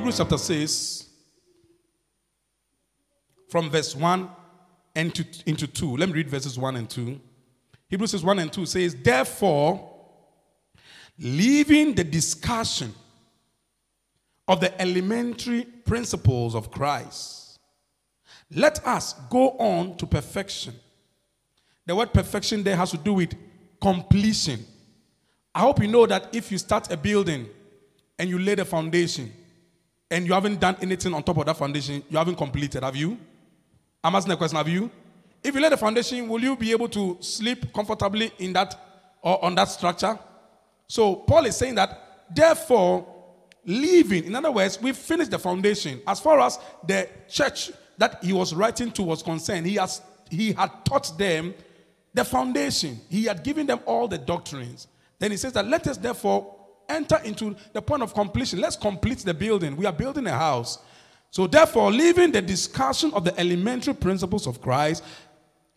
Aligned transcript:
Hebrews 0.00 0.16
chapter 0.16 0.38
6, 0.38 1.08
from 3.50 3.68
verse 3.68 3.94
1 3.94 4.30
and 4.94 5.14
to, 5.14 5.26
into 5.44 5.66
2. 5.66 5.98
Let 5.98 6.08
me 6.08 6.14
read 6.14 6.30
verses 6.30 6.58
1 6.58 6.76
and 6.76 6.88
2. 6.88 7.20
Hebrews 7.90 8.12
6, 8.12 8.22
1 8.22 8.38
and 8.38 8.50
2 8.50 8.64
says, 8.64 8.96
Therefore, 8.96 9.94
leaving 11.18 11.94
the 11.94 12.02
discussion 12.02 12.94
of 14.48 14.60
the 14.60 14.80
elementary 14.80 15.64
principles 15.64 16.54
of 16.54 16.70
Christ, 16.70 17.58
let 18.54 18.82
us 18.86 19.12
go 19.28 19.50
on 19.58 19.98
to 19.98 20.06
perfection. 20.06 20.72
The 21.84 21.94
word 21.94 22.14
perfection 22.14 22.62
there 22.62 22.76
has 22.76 22.92
to 22.92 22.96
do 22.96 23.12
with 23.12 23.34
completion. 23.82 24.64
I 25.54 25.60
hope 25.60 25.82
you 25.82 25.88
know 25.88 26.06
that 26.06 26.34
if 26.34 26.50
you 26.50 26.56
start 26.56 26.90
a 26.90 26.96
building 26.96 27.50
and 28.18 28.30
you 28.30 28.38
lay 28.38 28.54
the 28.54 28.64
foundation 28.64 29.34
and 30.10 30.26
you 30.26 30.32
haven't 30.32 30.60
done 30.60 30.76
anything 30.80 31.14
on 31.14 31.22
top 31.22 31.38
of 31.38 31.46
that 31.46 31.56
foundation, 31.56 32.02
you 32.08 32.18
haven't 32.18 32.36
completed, 32.36 32.82
have 32.82 32.96
you? 32.96 33.16
I'm 34.02 34.14
asking 34.14 34.32
a 34.32 34.36
question, 34.36 34.56
have 34.56 34.68
you? 34.68 34.90
If 35.42 35.54
you 35.54 35.60
lay 35.60 35.68
the 35.68 35.76
foundation, 35.76 36.28
will 36.28 36.40
you 36.40 36.56
be 36.56 36.72
able 36.72 36.88
to 36.88 37.16
sleep 37.20 37.72
comfortably 37.72 38.32
in 38.38 38.52
that 38.54 38.78
or 39.22 39.42
on 39.44 39.54
that 39.54 39.68
structure? 39.68 40.18
So 40.86 41.16
Paul 41.16 41.46
is 41.46 41.56
saying 41.56 41.76
that, 41.76 42.26
therefore, 42.34 43.06
leaving, 43.64 44.24
in 44.24 44.34
other 44.34 44.50
words, 44.50 44.80
we've 44.80 44.96
finished 44.96 45.30
the 45.30 45.38
foundation. 45.38 46.00
As 46.06 46.20
far 46.20 46.40
as 46.40 46.58
the 46.86 47.08
church 47.28 47.70
that 47.98 48.22
he 48.24 48.32
was 48.32 48.54
writing 48.54 48.90
to 48.92 49.02
was 49.02 49.22
concerned, 49.22 49.66
he 49.66 49.76
has 49.76 50.02
he 50.30 50.52
had 50.52 50.84
taught 50.84 51.16
them 51.18 51.54
the 52.14 52.24
foundation. 52.24 53.00
He 53.08 53.24
had 53.24 53.42
given 53.42 53.66
them 53.66 53.80
all 53.84 54.08
the 54.08 54.18
doctrines. 54.18 54.86
Then 55.18 55.32
he 55.32 55.36
says 55.36 55.52
that 55.54 55.66
let 55.66 55.86
us 55.86 55.96
therefore 55.96 56.56
enter 56.90 57.18
into 57.24 57.56
the 57.72 57.80
point 57.80 58.02
of 58.02 58.12
completion. 58.14 58.60
Let's 58.60 58.76
complete 58.76 59.18
the 59.18 59.34
building. 59.34 59.76
We 59.76 59.86
are 59.86 59.92
building 59.92 60.26
a 60.26 60.36
house. 60.36 60.78
So, 61.30 61.46
therefore, 61.46 61.92
leaving 61.92 62.32
the 62.32 62.42
discussion 62.42 63.12
of 63.14 63.24
the 63.24 63.38
elementary 63.38 63.94
principles 63.94 64.46
of 64.46 64.60
Christ, 64.60 65.04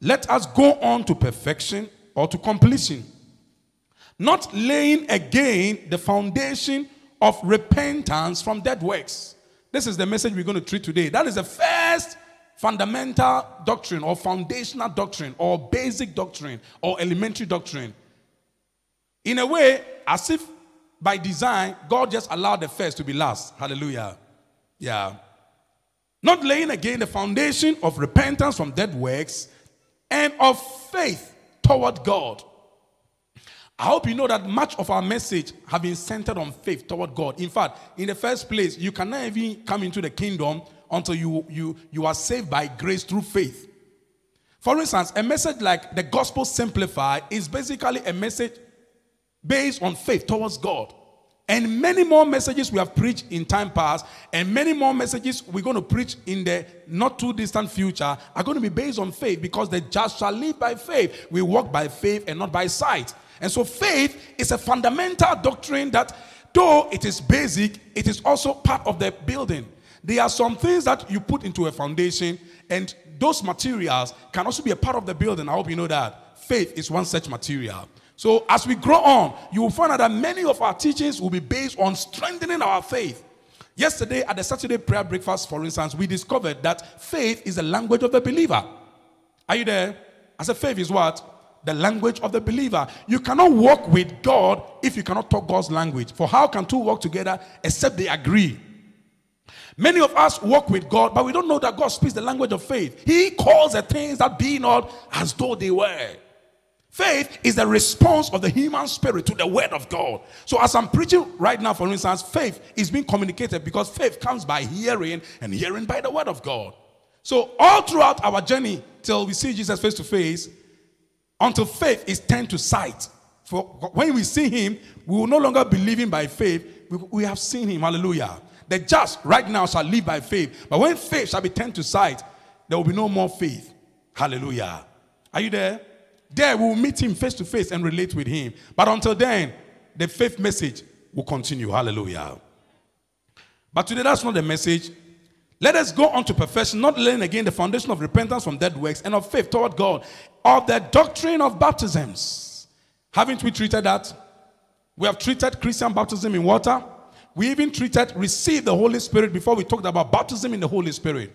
let 0.01 0.29
us 0.29 0.45
go 0.47 0.73
on 0.79 1.03
to 1.05 1.15
perfection 1.15 1.89
or 2.15 2.27
to 2.27 2.37
completion. 2.37 3.05
Not 4.17 4.53
laying 4.53 5.09
again 5.09 5.79
the 5.89 5.97
foundation 5.97 6.89
of 7.21 7.39
repentance 7.43 8.41
from 8.41 8.61
dead 8.61 8.81
works. 8.81 9.35
This 9.71 9.87
is 9.87 9.97
the 9.97 10.05
message 10.05 10.33
we're 10.33 10.43
going 10.43 10.59
to 10.59 10.61
treat 10.61 10.83
today. 10.83 11.09
That 11.09 11.25
is 11.25 11.35
the 11.35 11.43
first 11.43 12.17
fundamental 12.57 13.45
doctrine 13.65 14.03
or 14.03 14.15
foundational 14.15 14.89
doctrine 14.89 15.33
or 15.37 15.69
basic 15.69 16.13
doctrine 16.13 16.59
or 16.81 16.99
elementary 16.99 17.45
doctrine. 17.45 17.93
In 19.25 19.39
a 19.39 19.45
way, 19.45 19.83
as 20.05 20.29
if 20.29 20.45
by 21.03 21.17
design, 21.17 21.75
God 21.89 22.09
just 22.09 22.31
allowed 22.31 22.61
the 22.61 22.69
first 22.69 22.95
to 22.97 23.03
be 23.03 23.11
last. 23.11 23.53
Hallelujah. 23.57 24.17
Yeah. 24.79 25.15
Not 26.21 26.43
laying 26.45 26.69
again 26.69 26.99
the 26.99 27.07
foundation 27.07 27.75
of 27.83 27.99
repentance 27.99 28.55
from 28.55 28.71
dead 28.71 28.95
works 28.95 29.49
and 30.09 30.33
of 30.39 30.61
faith 30.89 31.35
toward 31.61 32.03
God. 32.05 32.41
I 33.77 33.87
hope 33.87 34.07
you 34.07 34.15
know 34.15 34.27
that 34.27 34.47
much 34.47 34.75
of 34.75 34.89
our 34.89 35.01
message 35.01 35.51
have 35.67 35.81
been 35.81 35.95
centered 35.95 36.37
on 36.37 36.53
faith 36.53 36.87
toward 36.87 37.13
God. 37.13 37.41
In 37.41 37.49
fact, 37.49 37.79
in 37.99 38.07
the 38.07 38.15
first 38.15 38.47
place, 38.47 38.77
you 38.77 38.93
cannot 38.93 39.25
even 39.25 39.63
come 39.65 39.83
into 39.83 39.99
the 39.99 40.09
kingdom 40.09 40.61
until 40.89 41.15
you, 41.15 41.45
you, 41.49 41.75
you 41.91 42.05
are 42.05 42.13
saved 42.13 42.49
by 42.49 42.67
grace 42.67 43.03
through 43.03 43.23
faith. 43.23 43.69
For 44.61 44.79
instance, 44.79 45.11
a 45.17 45.23
message 45.23 45.59
like 45.59 45.93
the 45.93 46.03
gospel 46.03 46.45
simplified 46.45 47.23
is 47.29 47.49
basically 47.49 47.99
a 48.05 48.13
message 48.13 48.53
based 49.45 49.81
on 49.81 49.95
faith 49.95 50.25
towards 50.25 50.57
God. 50.57 50.93
And 51.47 51.81
many 51.81 52.05
more 52.05 52.25
messages 52.25 52.71
we 52.71 52.79
have 52.79 52.95
preached 52.95 53.25
in 53.29 53.45
time 53.45 53.69
past, 53.69 54.05
and 54.31 54.51
many 54.53 54.71
more 54.71 54.93
messages 54.93 55.45
we're 55.45 55.61
going 55.61 55.75
to 55.75 55.81
preach 55.81 56.15
in 56.25 56.45
the 56.45 56.65
not 56.87 57.19
too 57.19 57.33
distant 57.33 57.69
future 57.69 58.17
are 58.35 58.43
going 58.43 58.55
to 58.55 58.61
be 58.61 58.69
based 58.69 58.97
on 58.97 59.11
faith 59.11 59.41
because 59.41 59.67
the 59.69 59.81
just 59.81 60.19
shall 60.19 60.31
live 60.31 60.57
by 60.57 60.75
faith. 60.75 61.27
We 61.29 61.41
walk 61.41 61.69
by 61.71 61.89
faith 61.89 62.23
and 62.27 62.39
not 62.39 62.51
by 62.53 62.67
sight. 62.67 63.13
And 63.41 63.51
so, 63.51 63.65
faith 63.65 64.35
is 64.37 64.51
a 64.51 64.57
fundamental 64.57 65.35
doctrine 65.41 65.91
that, 65.91 66.15
though 66.53 66.89
it 66.93 67.03
is 67.03 67.19
basic, 67.19 67.77
it 67.93 68.07
is 68.07 68.21
also 68.23 68.53
part 68.53 68.87
of 68.87 68.97
the 68.97 69.11
building. 69.25 69.65
There 70.01 70.21
are 70.21 70.29
some 70.29 70.55
things 70.55 70.85
that 70.85 71.11
you 71.11 71.19
put 71.19 71.43
into 71.43 71.67
a 71.67 71.71
foundation, 71.73 72.39
and 72.69 72.93
those 73.19 73.43
materials 73.43 74.13
can 74.31 74.45
also 74.45 74.63
be 74.63 74.71
a 74.71 74.75
part 74.77 74.95
of 74.95 75.05
the 75.05 75.13
building. 75.13 75.49
I 75.49 75.53
hope 75.53 75.69
you 75.69 75.75
know 75.75 75.87
that. 75.87 76.37
Faith 76.39 76.77
is 76.77 76.89
one 76.89 77.05
such 77.05 77.27
material. 77.27 77.89
So, 78.23 78.45
as 78.47 78.65
we 78.65 78.75
grow 78.75 79.01
on, 79.01 79.37
you 79.51 79.61
will 79.63 79.69
find 79.69 79.91
out 79.91 79.97
that 79.97 80.09
many 80.09 80.45
of 80.45 80.61
our 80.61 80.73
teachings 80.73 81.19
will 81.19 81.29
be 81.29 81.41
based 81.41 81.77
on 81.77 81.93
strengthening 81.93 82.61
our 82.61 82.81
faith. 82.81 83.21
Yesterday, 83.75 84.21
at 84.21 84.37
the 84.37 84.43
Saturday 84.45 84.77
prayer 84.77 85.03
breakfast, 85.03 85.49
for 85.49 85.61
instance, 85.65 85.93
we 85.93 86.07
discovered 86.07 86.63
that 86.63 87.01
faith 87.01 87.45
is 87.45 87.57
the 87.57 87.63
language 87.63 88.01
of 88.01 88.13
the 88.13 88.21
believer. 88.21 88.63
Are 89.49 89.57
you 89.57 89.65
there? 89.65 89.97
I 90.39 90.43
said, 90.43 90.55
faith 90.55 90.79
is 90.79 90.89
what? 90.89 91.21
The 91.65 91.73
language 91.73 92.21
of 92.21 92.31
the 92.31 92.39
believer. 92.39 92.87
You 93.07 93.19
cannot 93.19 93.51
walk 93.51 93.89
with 93.89 94.21
God 94.21 94.63
if 94.81 94.95
you 94.95 95.03
cannot 95.03 95.29
talk 95.29 95.45
God's 95.45 95.69
language. 95.69 96.13
For 96.13 96.25
how 96.25 96.47
can 96.47 96.65
two 96.65 96.77
walk 96.77 97.01
together 97.01 97.37
except 97.61 97.97
they 97.97 98.07
agree? 98.07 98.57
Many 99.75 99.99
of 99.99 100.15
us 100.15 100.41
walk 100.41 100.69
with 100.69 100.87
God, 100.87 101.13
but 101.13 101.25
we 101.25 101.33
don't 101.33 101.49
know 101.49 101.59
that 101.59 101.75
God 101.75 101.89
speaks 101.89 102.13
the 102.13 102.21
language 102.21 102.53
of 102.53 102.63
faith. 102.63 103.03
He 103.05 103.31
calls 103.31 103.73
the 103.73 103.81
things 103.81 104.19
that 104.19 104.39
be 104.39 104.59
not 104.59 104.93
as 105.11 105.33
though 105.33 105.55
they 105.55 105.71
were. 105.71 106.15
Faith 106.93 107.39
is 107.43 107.55
the 107.55 107.65
response 107.65 108.29
of 108.29 108.43
the 108.43 108.49
human 108.49 108.87
spirit 108.87 109.25
to 109.25 109.33
the 109.33 109.47
word 109.47 109.73
of 109.73 109.89
God. 109.89 110.21
So, 110.45 110.61
as 110.61 110.75
I'm 110.75 110.87
preaching 110.87 111.25
right 111.39 111.59
now, 111.59 111.73
for 111.73 111.87
instance, 111.87 112.21
faith 112.21 112.61
is 112.75 112.91
being 112.91 113.03
communicated 113.03 113.63
because 113.63 113.89
faith 113.89 114.19
comes 114.19 114.45
by 114.45 114.61
hearing 114.61 115.23
and 115.41 115.51
hearing 115.51 115.85
by 115.85 116.01
the 116.01 116.11
word 116.11 116.27
of 116.27 116.43
God. 116.43 116.75
So, 117.23 117.55
all 117.57 117.81
throughout 117.81 118.23
our 118.23 118.41
journey 118.41 118.83
till 119.01 119.25
we 119.25 119.33
see 119.33 119.55
Jesus 119.55 119.81
face 119.81 119.95
to 119.95 120.03
face, 120.03 120.49
until 121.39 121.65
faith 121.65 122.03
is 122.05 122.19
turned 122.19 122.51
to 122.51 122.59
sight. 122.59 123.09
For 123.45 123.63
when 123.93 124.13
we 124.13 124.21
see 124.21 124.47
him, 124.47 124.77
we 125.07 125.17
will 125.17 125.25
no 125.25 125.39
longer 125.39 125.65
believe 125.65 125.97
him 125.97 126.11
by 126.11 126.27
faith. 126.27 126.91
We 127.09 127.23
have 127.23 127.39
seen 127.39 127.69
him. 127.69 127.81
Hallelujah. 127.81 128.39
The 128.69 128.77
just 128.77 129.17
right 129.23 129.49
now 129.49 129.65
shall 129.65 129.83
live 129.83 130.05
by 130.05 130.19
faith. 130.19 130.67
But 130.69 130.79
when 130.79 130.95
faith 130.95 131.29
shall 131.29 131.41
be 131.41 131.49
turned 131.49 131.73
to 131.73 131.81
sight, 131.81 132.21
there 132.69 132.77
will 132.77 132.85
be 132.85 132.93
no 132.93 133.09
more 133.09 133.29
faith. 133.29 133.73
Hallelujah. 134.13 134.85
Are 135.33 135.41
you 135.41 135.49
there? 135.49 135.81
There 136.33 136.57
we 136.57 136.63
will 136.63 136.75
meet 136.75 137.01
him 137.01 137.13
face 137.13 137.33
to 137.35 137.45
face 137.45 137.71
and 137.71 137.83
relate 137.83 138.15
with 138.15 138.27
him. 138.27 138.53
But 138.75 138.87
until 138.87 139.13
then, 139.15 139.53
the 139.95 140.07
faith 140.07 140.39
message 140.39 140.83
will 141.13 141.23
continue. 141.23 141.69
Hallelujah. 141.69 142.39
But 143.71 143.87
today, 143.87 144.03
that's 144.03 144.23
not 144.23 144.33
the 144.33 144.41
message. 144.41 144.91
Let 145.59 145.75
us 145.75 145.91
go 145.91 146.09
on 146.09 146.25
to 146.25 146.33
perfection, 146.33 146.81
not 146.81 146.97
laying 146.99 147.21
again 147.21 147.45
the 147.45 147.51
foundation 147.51 147.91
of 147.91 148.01
repentance 148.01 148.43
from 148.43 148.57
dead 148.57 148.75
works 148.75 149.01
and 149.01 149.15
of 149.15 149.29
faith 149.29 149.49
toward 149.49 149.75
God, 149.77 150.03
of 150.43 150.67
the 150.67 150.79
doctrine 150.79 151.41
of 151.41 151.57
baptisms. 151.57 152.67
Haven't 153.13 153.43
we 153.43 153.51
treated 153.51 153.83
that? 153.85 154.13
We 154.97 155.07
have 155.07 155.17
treated 155.17 155.61
Christian 155.61 155.93
baptism 155.93 156.35
in 156.35 156.43
water. 156.43 156.83
We 157.35 157.49
even 157.49 157.71
treated 157.71 158.11
receive 158.15 158.65
the 158.65 158.75
Holy 158.75 158.99
Spirit 158.99 159.33
before 159.33 159.55
we 159.55 159.63
talked 159.63 159.85
about 159.85 160.11
baptism 160.11 160.53
in 160.53 160.59
the 160.59 160.67
Holy 160.67 160.91
Spirit. 160.91 161.31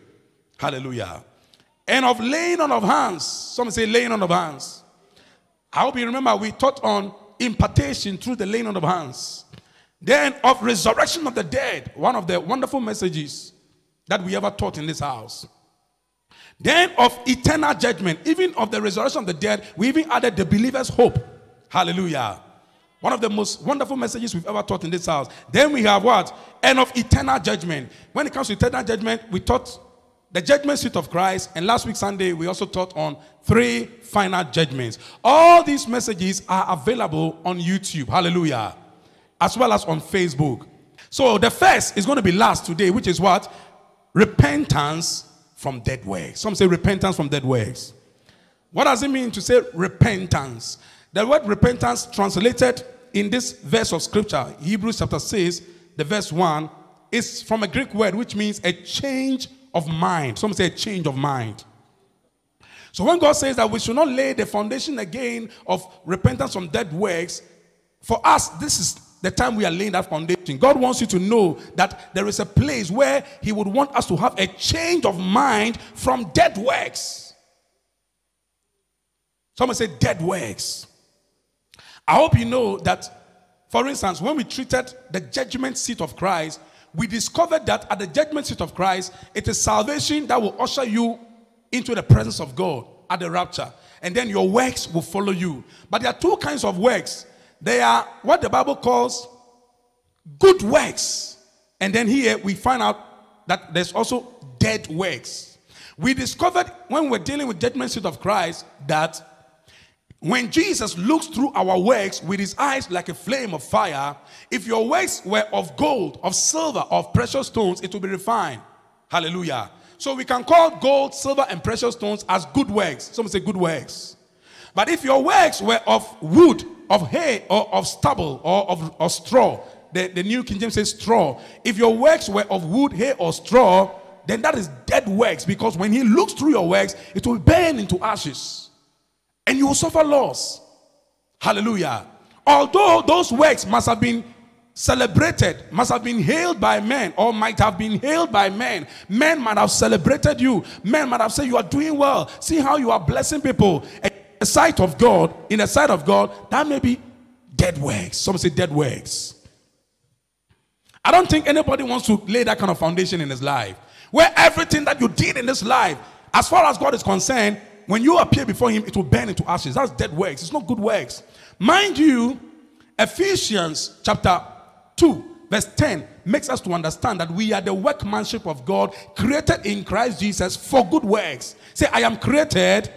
Hallelujah. 0.59 1.25
And 1.87 2.05
of 2.05 2.21
laying 2.21 2.61
on 2.61 2.71
of 2.71 2.83
hands. 2.83 3.25
Some 3.27 3.71
say 3.71 3.87
laying 3.87 4.13
on 4.13 4.23
of 4.23 4.31
hands. 4.31 4.78
I 5.73 5.81
hope 5.81 5.99
you 5.99 6.07
remember 6.07 6.35
we 6.37 6.53
taught 6.53 6.83
on 6.83 7.15
impartation 7.39 8.17
through 8.17 8.37
the 8.37 8.47
laying 8.47 8.67
on 8.67 8.77
of 8.77 8.83
hands. 8.83 9.45
Then 10.01 10.35
of 10.45 10.63
resurrection 10.63 11.27
of 11.27 11.35
the 11.35 11.45
dead, 11.45 11.93
one 11.95 12.17
of 12.17 12.27
the 12.27 12.41
wonderful 12.41 12.81
messages 12.81 13.53
that 14.07 14.23
we 14.23 14.37
ever 14.37 14.51
taught 14.51 14.79
in 14.79 14.87
this 14.87 15.01
house. 15.01 15.47
Then 16.61 16.93
of 16.99 17.19
eternal 17.27 17.75
judgment, 17.75 18.21
even 18.27 18.55
of 18.55 18.71
the 18.71 18.81
resurrection 18.81 19.21
of 19.21 19.27
the 19.27 19.35
dead, 19.35 19.67
we 19.77 19.89
even 19.89 20.11
added 20.11 20.37
the 20.37 20.45
believer's 20.45 20.89
hope. 20.89 21.19
Hallelujah. 21.69 22.41
One 23.01 23.13
of 23.13 23.21
the 23.21 23.31
most 23.31 23.63
wonderful 23.63 23.97
messages 23.97 24.35
we've 24.35 24.47
ever 24.47 24.63
taught 24.63 24.83
in 24.83 24.91
this 24.91 25.07
house. 25.07 25.29
Then 25.53 25.73
we 25.73 25.83
have 25.85 26.03
what? 26.03 26.37
And 26.63 26.81
of 26.81 26.91
eternal 26.97 27.39
judgment. 27.39 27.93
When 28.13 28.27
it 28.27 28.33
comes 28.33 28.49
to 28.49 28.55
eternal 28.55 28.83
judgment, 28.83 29.23
we 29.31 29.39
taught 29.39 29.79
the 30.31 30.43
judgment 30.43 30.79
seat 30.79 30.97
of 30.97 31.11
Christ. 31.11 31.51
And 31.55 31.67
last 31.67 31.87
week, 31.87 31.97
Sunday, 31.97 32.33
we 32.33 32.47
also 32.47 32.67
taught 32.67 32.97
on 32.97 33.17
three 33.43 33.87
final 34.03 34.45
judgments. 34.45 34.99
All 35.25 35.63
these 35.63 35.89
messages 35.89 36.43
are 36.49 36.67
available 36.73 37.41
on 37.45 37.59
YouTube. 37.59 38.09
Hallelujah. 38.09 38.75
As 39.41 39.57
well 39.57 39.73
as 39.73 39.85
on 39.85 40.01
Facebook. 40.01 40.67
So 41.11 41.39
the 41.39 41.51
first 41.51 41.97
is 41.97 42.05
going 42.05 42.17
to 42.17 42.23
be 42.23 42.33
last 42.33 42.67
today, 42.67 42.91
which 42.91 43.07
is 43.07 43.21
what? 43.21 43.53
Repentance 44.13 45.25
from 45.57 45.81
dead 45.81 46.05
works. 46.05 46.41
Some 46.41 46.55
say 46.55 46.67
repentance 46.67 47.17
from 47.17 47.29
dead 47.29 47.45
works. 47.45 47.95
What 48.71 48.85
does 48.85 49.03
it 49.03 49.09
mean 49.09 49.31
to 49.31 49.41
say 49.41 49.63
repentance? 49.73 50.79
The 51.13 51.27
word 51.27 51.47
repentance 51.47 52.07
translated 52.07 52.85
in 53.15 53.31
this 53.31 53.53
verse 53.53 53.93
of 53.93 54.03
scripture, 54.03 54.55
Hebrews 54.61 54.99
chapter 54.99 55.19
6, 55.19 55.63
the 55.97 56.05
verse 56.05 56.31
1, 56.31 56.69
is 57.11 57.43
from 57.43 57.63
a 57.63 57.69
Greek 57.69 57.95
word 57.95 58.15
which 58.15 58.37
means 58.37 58.61
a 58.63 58.73
change 58.73 59.49
of 59.75 59.87
mind. 59.89 60.39
Some 60.39 60.53
say 60.53 60.71
change 60.71 61.07
of 61.07 61.17
mind. 61.17 61.65
So 62.93 63.05
when 63.05 63.19
God 63.19 63.33
says 63.33 63.57
that 63.57 63.71
we 63.71 63.79
should 63.79 63.97
not 63.97 64.09
lay 64.09 64.33
the 64.33 64.47
foundation 64.47 64.99
again 64.99 65.51
of 65.67 65.87
repentance 66.05 66.53
from 66.53 66.69
dead 66.69 66.93
works, 66.93 67.43
for 68.03 68.21
us, 68.27 68.49
this 68.61 68.81
is 68.81 68.95
the 69.23 69.31
time 69.31 69.57
we 69.57 69.65
are 69.65 69.71
laying 69.71 69.93
that 69.93 70.09
foundation. 70.09 70.59
God 70.59 70.81
wants 70.81 71.01
you 71.01 71.07
to 71.09 71.19
know 71.19 71.59
that 71.75 72.15
there 72.15 72.27
is 72.27 72.41
a 72.41 72.47
place 72.47 72.91
where 72.91 73.25
He 73.43 73.53
would 73.53 73.67
want 73.67 73.95
us 73.95 74.07
to 74.07 74.17
have 74.17 74.39
a 74.39 74.47
change 74.47 75.05
of 75.05 75.19
mind 75.19 75.81
from 75.95 76.31
dead 76.33 76.57
works. 76.57 77.35
Someone 79.57 79.75
say 79.75 79.89
dead 79.99 80.23
works. 80.23 80.87
I 82.07 82.15
hope 82.15 82.39
you 82.39 82.45
know 82.45 82.79
that, 82.79 83.67
for 83.69 83.87
instance, 83.89 84.21
when 84.21 84.37
we 84.37 84.45
treated 84.45 84.95
the 85.11 85.21
judgment 85.21 85.77
seat 85.77 86.01
of 86.01 86.17
Christ, 86.17 86.61
we 86.95 87.07
discovered 87.07 87.67
that 87.67 87.91
at 87.91 87.99
the 87.99 88.07
judgment 88.07 88.47
seat 88.47 88.61
of 88.61 88.75
Christ, 88.75 89.13
it 89.35 89.47
is 89.49 89.61
salvation 89.61 90.27
that 90.27 90.41
will 90.41 90.61
usher 90.61 90.85
you 90.85 91.19
into 91.71 91.95
the 91.95 92.03
presence 92.03 92.41
of 92.41 92.55
God 92.57 92.87
at 93.11 93.21
the 93.21 93.31
rapture. 93.31 93.73
And 94.03 94.15
then 94.15 94.29
your 94.29 94.49
works 94.49 94.93
will 94.93 95.03
follow 95.03 95.33
you. 95.33 95.65
But 95.91 96.03
there 96.03 96.11
are 96.11 96.19
two 96.19 96.37
kinds 96.37 96.65
of 96.65 96.79
works. 96.79 97.27
They 97.61 97.81
are 97.81 98.09
what 98.23 98.41
the 98.41 98.49
Bible 98.49 98.77
calls 98.77 99.29
good 100.39 100.63
works. 100.63 101.37
And 101.81 101.95
then 101.95 102.07
here 102.07 102.39
we 102.39 102.55
find 102.55 102.83
out 102.83 103.47
that 103.47 103.73
there's 103.73 103.93
also 103.93 104.35
dead 104.59 104.89
works. 104.89 105.59
We 105.97 106.15
discovered 106.15 106.71
when 106.89 107.11
we're 107.11 107.19
dealing 107.19 107.49
with 107.49 107.61
judgment 107.61 107.91
seat 107.91 108.05
of 108.05 108.21
Christ 108.21 108.67
that 108.87 109.38
when 110.21 110.51
Jesus 110.51 110.99
looks 110.99 111.27
through 111.27 111.53
our 111.53 111.79
works 111.79 112.23
with 112.23 112.41
his 112.41 112.57
eyes 112.59 112.91
like 112.91 113.09
a 113.09 113.15
flame 113.15 113.55
of 113.55 113.63
fire, 113.63 114.17
if 114.51 114.67
your 114.67 114.89
works 114.89 115.23
were 115.25 115.47
of 115.53 115.77
gold, 115.77 116.19
of 116.25 116.35
silver, 116.35 116.85
of 116.91 117.13
precious 117.13 117.47
stones, 117.47 117.81
it 117.83 117.93
will 117.93 118.01
be 118.01 118.09
refined. 118.09 118.61
Hallelujah. 119.09 119.71
So 119.97 120.15
we 120.15 120.25
can 120.25 120.43
call 120.43 120.77
gold, 120.79 121.15
silver, 121.15 121.47
and 121.49 121.63
precious 121.63 121.95
stones 121.95 122.25
as 122.29 122.47
good 122.47 122.69
works. 122.69 123.11
Some 123.13 123.29
say 123.29 123.39
good 123.41 123.57
works. 123.57 124.17
But 124.75 124.89
if 124.89 125.05
your 125.05 125.23
works 125.23 125.63
were 125.63 125.81
of 125.87 126.21
wood, 126.21 126.65
of 126.91 127.09
hay, 127.09 127.45
or 127.49 127.73
of 127.73 127.87
stubble, 127.87 128.41
or 128.43 128.69
of 128.71 128.95
or 128.99 129.11
straw, 129.11 129.61
the, 129.93 130.09
the 130.09 130.23
New 130.23 130.43
King 130.43 130.59
James 130.59 130.75
says 130.75 130.91
straw. 130.91 131.41
If 131.65 131.79
your 131.79 131.97
works 131.97 132.29
were 132.29 132.45
of 132.51 132.65
wood, 132.65 132.93
hay, 132.93 133.15
or 133.19 133.33
straw, 133.33 133.99
then 134.27 134.43
that 134.43 134.57
is 134.57 134.69
dead 134.87 135.09
works 135.09 135.45
because 135.45 135.77
when 135.77 135.93
he 135.93 136.03
looks 136.03 136.33
through 136.33 136.51
your 136.51 136.69
works, 136.69 136.97
it 137.15 137.27
will 137.27 137.39
burn 137.39 137.79
into 137.79 137.99
ashes 138.05 138.68
and 139.49 139.57
you 139.57 139.67
will 139.67 139.75
suffer 139.75 140.05
loss. 140.05 140.61
Hallelujah. 141.41 142.07
Although 142.47 143.03
those 143.07 143.33
works 143.33 143.65
must 143.65 143.89
have 143.89 143.99
been 143.99 144.23
celebrated, 144.75 145.65
must 145.71 145.91
have 145.91 146.05
been 146.05 146.21
hailed 146.21 146.61
by 146.61 146.81
men, 146.81 147.15
or 147.17 147.33
might 147.33 147.59
have 147.59 147.79
been 147.79 147.99
hailed 147.99 148.31
by 148.31 148.51
men. 148.51 148.87
Men 149.09 149.41
might 149.41 149.57
have 149.57 149.71
celebrated 149.71 150.39
you. 150.39 150.63
Men 150.85 151.09
might 151.09 151.23
have 151.23 151.33
said, 151.33 151.47
You 151.47 151.57
are 151.57 151.63
doing 151.63 151.97
well. 151.97 152.29
See 152.41 152.59
how 152.59 152.77
you 152.77 152.91
are 152.91 153.01
blessing 153.01 153.41
people. 153.41 153.85
In 154.05 154.11
the 154.39 154.47
sight 154.47 154.81
of 154.81 154.99
God, 154.99 155.35
in 155.49 155.61
the 155.61 155.67
sight 155.67 155.89
of 155.89 156.05
God, 156.05 156.31
that 156.51 156.67
may 156.67 156.79
be 156.79 157.01
dead 157.57 157.79
works. 157.79 158.19
Some 158.19 158.37
say 158.37 158.51
dead 158.51 158.71
works. 158.71 159.35
I 161.03 161.11
don't 161.11 161.29
think 161.29 161.47
anybody 161.47 161.85
wants 161.85 162.05
to 162.07 162.17
lay 162.27 162.45
that 162.45 162.59
kind 162.59 162.71
of 162.71 162.79
foundation 162.79 163.23
in 163.23 163.31
his 163.31 163.43
life. 163.43 163.79
Where 164.11 164.31
everything 164.37 164.85
that 164.85 165.01
you 165.01 165.09
did 165.09 165.39
in 165.39 165.47
this 165.47 165.63
life, 165.63 165.97
as 166.35 166.51
far 166.51 166.67
as 166.67 166.77
God 166.77 166.95
is 166.95 167.03
concerned, 167.03 167.59
when 167.89 168.03
you 168.03 168.19
appear 168.19 168.45
before 168.45 168.71
him, 168.71 168.85
it 168.85 168.95
will 168.95 169.03
burn 169.03 169.31
into 169.31 169.51
ashes. 169.51 169.75
That's 169.75 169.91
dead 169.93 170.13
works. 170.13 170.43
It's 170.43 170.53
not 170.53 170.67
good 170.67 170.79
works. 170.79 171.23
Mind 171.59 171.97
you, 171.97 172.39
Ephesians 172.99 173.99
chapter 174.03 174.43
2, 174.97 175.25
verse 175.51 175.65
10 175.75 176.07
makes 176.27 176.51
us 176.51 176.61
to 176.61 176.75
understand 176.75 177.19
that 177.19 177.31
we 177.31 177.51
are 177.55 177.63
the 177.63 177.73
workmanship 177.73 178.47
of 178.47 178.67
God 178.67 178.95
created 179.17 179.65
in 179.65 179.85
Christ 179.85 180.21
Jesus 180.21 180.55
for 180.55 180.87
good 180.87 181.03
works. 181.03 181.55
Say, 181.73 181.87
I 181.91 182.01
am 182.01 182.19
created 182.19 182.93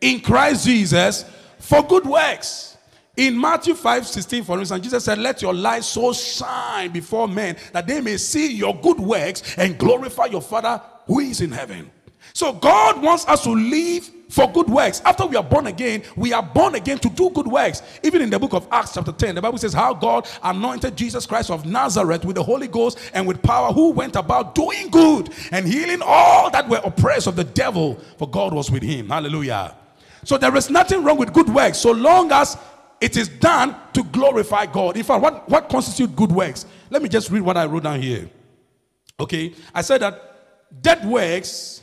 in 0.00 0.20
Christ 0.20 0.64
Jesus 0.64 1.24
for 1.58 1.82
good 1.82 2.06
works. 2.06 2.76
In 3.16 3.38
Matthew 3.38 3.74
5 3.74 4.06
16, 4.06 4.44
for 4.44 4.60
instance, 4.60 4.84
Jesus 4.84 5.04
said, 5.04 5.18
Let 5.18 5.42
your 5.42 5.54
light 5.54 5.82
so 5.82 6.12
shine 6.12 6.92
before 6.92 7.26
men 7.26 7.56
that 7.72 7.88
they 7.88 8.00
may 8.00 8.16
see 8.16 8.54
your 8.54 8.80
good 8.80 9.00
works 9.00 9.58
and 9.58 9.76
glorify 9.76 10.26
your 10.26 10.40
Father 10.40 10.80
who 11.06 11.18
is 11.18 11.40
in 11.40 11.50
heaven. 11.50 11.90
So 12.32 12.52
God 12.52 13.02
wants 13.02 13.26
us 13.26 13.42
to 13.42 13.50
live 13.50 14.08
for 14.30 14.50
good 14.50 14.68
works. 14.68 15.02
After 15.04 15.26
we 15.26 15.36
are 15.36 15.42
born 15.42 15.66
again, 15.66 16.02
we 16.16 16.32
are 16.32 16.42
born 16.42 16.74
again 16.76 16.98
to 17.00 17.10
do 17.10 17.30
good 17.30 17.46
works. 17.46 17.82
Even 18.02 18.22
in 18.22 18.30
the 18.30 18.38
book 18.38 18.54
of 18.54 18.66
Acts, 18.70 18.94
chapter 18.94 19.12
10, 19.12 19.34
the 19.34 19.42
Bible 19.42 19.58
says 19.58 19.72
how 19.72 19.92
God 19.92 20.28
anointed 20.42 20.96
Jesus 20.96 21.26
Christ 21.26 21.50
of 21.50 21.66
Nazareth 21.66 22.24
with 22.24 22.36
the 22.36 22.42
Holy 22.42 22.68
Ghost 22.68 22.98
and 23.12 23.26
with 23.26 23.42
power, 23.42 23.72
who 23.72 23.90
went 23.90 24.16
about 24.16 24.54
doing 24.54 24.88
good 24.90 25.30
and 25.52 25.66
healing 25.66 26.00
all 26.02 26.50
that 26.50 26.68
were 26.68 26.80
oppressed 26.84 27.26
of 27.26 27.36
the 27.36 27.44
devil, 27.44 27.96
for 28.18 28.28
God 28.28 28.54
was 28.54 28.70
with 28.70 28.82
him. 28.82 29.08
Hallelujah. 29.08 29.74
So 30.24 30.38
there 30.38 30.54
is 30.56 30.70
nothing 30.70 31.02
wrong 31.02 31.16
with 31.16 31.32
good 31.32 31.48
works 31.48 31.78
so 31.78 31.92
long 31.92 32.30
as 32.30 32.56
it 33.00 33.16
is 33.16 33.28
done 33.28 33.74
to 33.94 34.04
glorify 34.04 34.66
God. 34.66 34.96
In 34.96 35.02
fact, 35.02 35.22
what, 35.22 35.48
what 35.48 35.68
constitutes 35.68 36.12
good 36.14 36.30
works? 36.30 36.66
Let 36.90 37.02
me 37.02 37.08
just 37.08 37.30
read 37.30 37.42
what 37.42 37.56
I 37.56 37.64
wrote 37.64 37.84
down 37.84 38.00
here. 38.00 38.28
Okay, 39.18 39.54
I 39.74 39.82
said 39.82 40.02
that 40.02 40.82
dead 40.82 41.04
works 41.06 41.82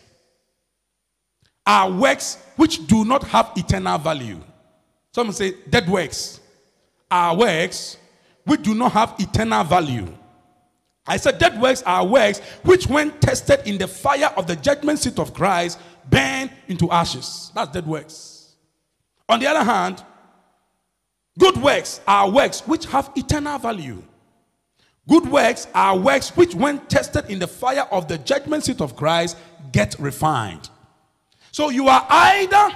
are 1.67 1.91
works 1.91 2.37
which 2.55 2.87
do 2.87 3.05
not 3.05 3.23
have 3.25 3.51
eternal 3.55 3.97
value. 3.97 4.41
Some 5.13 5.31
say, 5.31 5.55
dead 5.69 5.89
works 5.89 6.39
are 7.11 7.35
works 7.35 7.97
which 8.45 8.63
do 8.63 8.73
not 8.73 8.93
have 8.93 9.15
eternal 9.19 9.63
value. 9.63 10.07
I 11.05 11.17
said, 11.17 11.37
dead 11.37 11.61
works 11.61 11.83
are 11.83 12.05
works 12.05 12.39
which, 12.63 12.87
when 12.87 13.11
tested 13.19 13.61
in 13.65 13.77
the 13.77 13.87
fire 13.87 14.31
of 14.37 14.47
the 14.47 14.55
judgment 14.55 14.99
seat 14.99 15.19
of 15.19 15.33
Christ, 15.33 15.79
burn 16.09 16.49
into 16.67 16.89
ashes. 16.91 17.51
That's 17.53 17.71
dead 17.71 17.85
works. 17.85 18.55
On 19.29 19.39
the 19.39 19.47
other 19.47 19.63
hand, 19.63 20.03
good 21.37 21.57
works 21.57 22.01
are 22.07 22.29
works 22.29 22.61
which 22.61 22.85
have 22.85 23.11
eternal 23.15 23.57
value. 23.59 24.01
Good 25.07 25.29
works 25.29 25.67
are 25.73 25.97
works 25.97 26.35
which, 26.35 26.55
when 26.55 26.79
tested 26.87 27.29
in 27.29 27.39
the 27.39 27.47
fire 27.47 27.87
of 27.91 28.07
the 28.07 28.17
judgment 28.17 28.65
seat 28.65 28.81
of 28.81 28.95
Christ, 28.95 29.37
get 29.71 29.95
refined. 29.99 30.69
So 31.57 31.69
you 31.69 31.87
are 31.87 32.05
either 32.07 32.69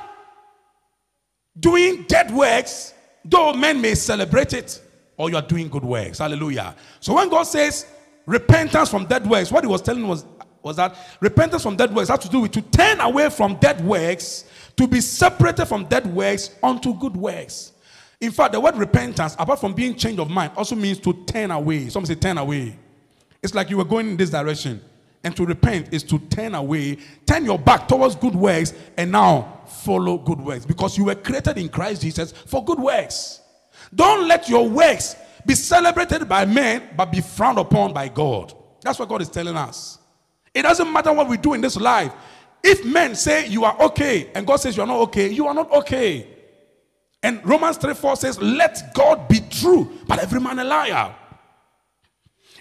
doing 1.59 2.01
dead 2.07 2.31
works, 2.31 2.95
though 3.23 3.53
men 3.53 3.79
may 3.79 3.93
celebrate 3.93 4.53
it, 4.53 4.81
or 5.17 5.29
you 5.29 5.35
are 5.35 5.43
doing 5.43 5.69
good 5.69 5.83
works. 5.83 6.17
Hallelujah. 6.17 6.75
So 6.99 7.13
when 7.13 7.29
God 7.29 7.43
says 7.43 7.85
repentance 8.25 8.89
from 8.89 9.05
dead 9.05 9.27
works, 9.29 9.51
what 9.51 9.63
he 9.63 9.67
was 9.67 9.83
telling 9.83 10.07
was, 10.07 10.25
was 10.63 10.77
that 10.77 10.97
repentance 11.19 11.61
from 11.61 11.75
dead 11.75 11.93
works 11.93 12.09
has 12.09 12.17
to 12.21 12.27
do 12.27 12.39
with 12.39 12.53
to 12.53 12.61
turn 12.63 12.99
away 13.01 13.29
from 13.29 13.53
dead 13.57 13.85
works, 13.85 14.45
to 14.77 14.87
be 14.87 14.99
separated 14.99 15.67
from 15.67 15.85
dead 15.85 16.07
works 16.07 16.49
unto 16.63 16.95
good 16.95 17.15
works. 17.15 17.73
In 18.19 18.31
fact, 18.31 18.53
the 18.53 18.59
word 18.59 18.77
repentance, 18.77 19.35
apart 19.37 19.59
from 19.59 19.73
being 19.73 19.93
change 19.93 20.17
of 20.17 20.31
mind, 20.31 20.53
also 20.55 20.75
means 20.75 20.97
to 21.01 21.13
turn 21.25 21.51
away. 21.51 21.89
Some 21.89 22.03
say 22.07 22.15
turn 22.15 22.39
away. 22.39 22.75
It's 23.43 23.53
like 23.53 23.69
you 23.69 23.77
were 23.77 23.85
going 23.85 24.09
in 24.09 24.17
this 24.17 24.31
direction. 24.31 24.81
And 25.23 25.35
to 25.35 25.45
repent 25.45 25.93
is 25.93 26.03
to 26.03 26.17
turn 26.17 26.55
away, 26.55 26.97
turn 27.25 27.45
your 27.45 27.59
back 27.59 27.87
towards 27.87 28.15
good 28.15 28.35
works, 28.35 28.73
and 28.97 29.11
now 29.11 29.61
follow 29.67 30.17
good 30.17 30.39
works. 30.39 30.65
Because 30.65 30.97
you 30.97 31.05
were 31.05 31.15
created 31.15 31.57
in 31.57 31.69
Christ 31.69 32.01
Jesus 32.01 32.31
for 32.31 32.65
good 32.65 32.79
works. 32.79 33.41
Don't 33.93 34.27
let 34.27 34.49
your 34.49 34.67
works 34.67 35.15
be 35.45 35.53
celebrated 35.53 36.27
by 36.27 36.45
men, 36.45 36.89
but 36.95 37.11
be 37.11 37.21
frowned 37.21 37.59
upon 37.59 37.93
by 37.93 38.07
God. 38.07 38.53
That's 38.81 38.97
what 38.97 39.09
God 39.09 39.21
is 39.21 39.29
telling 39.29 39.55
us. 39.55 39.99
It 40.53 40.63
doesn't 40.63 40.91
matter 40.91 41.13
what 41.13 41.27
we 41.29 41.37
do 41.37 41.53
in 41.53 41.61
this 41.61 41.77
life. 41.77 42.13
If 42.63 42.85
men 42.85 43.15
say 43.15 43.47
you 43.47 43.63
are 43.63 43.79
okay, 43.83 44.29
and 44.35 44.45
God 44.45 44.57
says 44.57 44.75
you 44.75 44.83
are 44.83 44.87
not 44.87 44.99
okay, 45.01 45.29
you 45.29 45.47
are 45.47 45.53
not 45.53 45.71
okay. 45.71 46.27
And 47.23 47.45
Romans 47.47 47.77
3 47.77 47.93
4 47.93 48.15
says, 48.15 48.39
Let 48.39 48.93
God 48.93 49.27
be 49.27 49.39
true, 49.49 49.99
but 50.07 50.19
every 50.19 50.39
man 50.39 50.59
a 50.59 50.63
liar. 50.63 51.15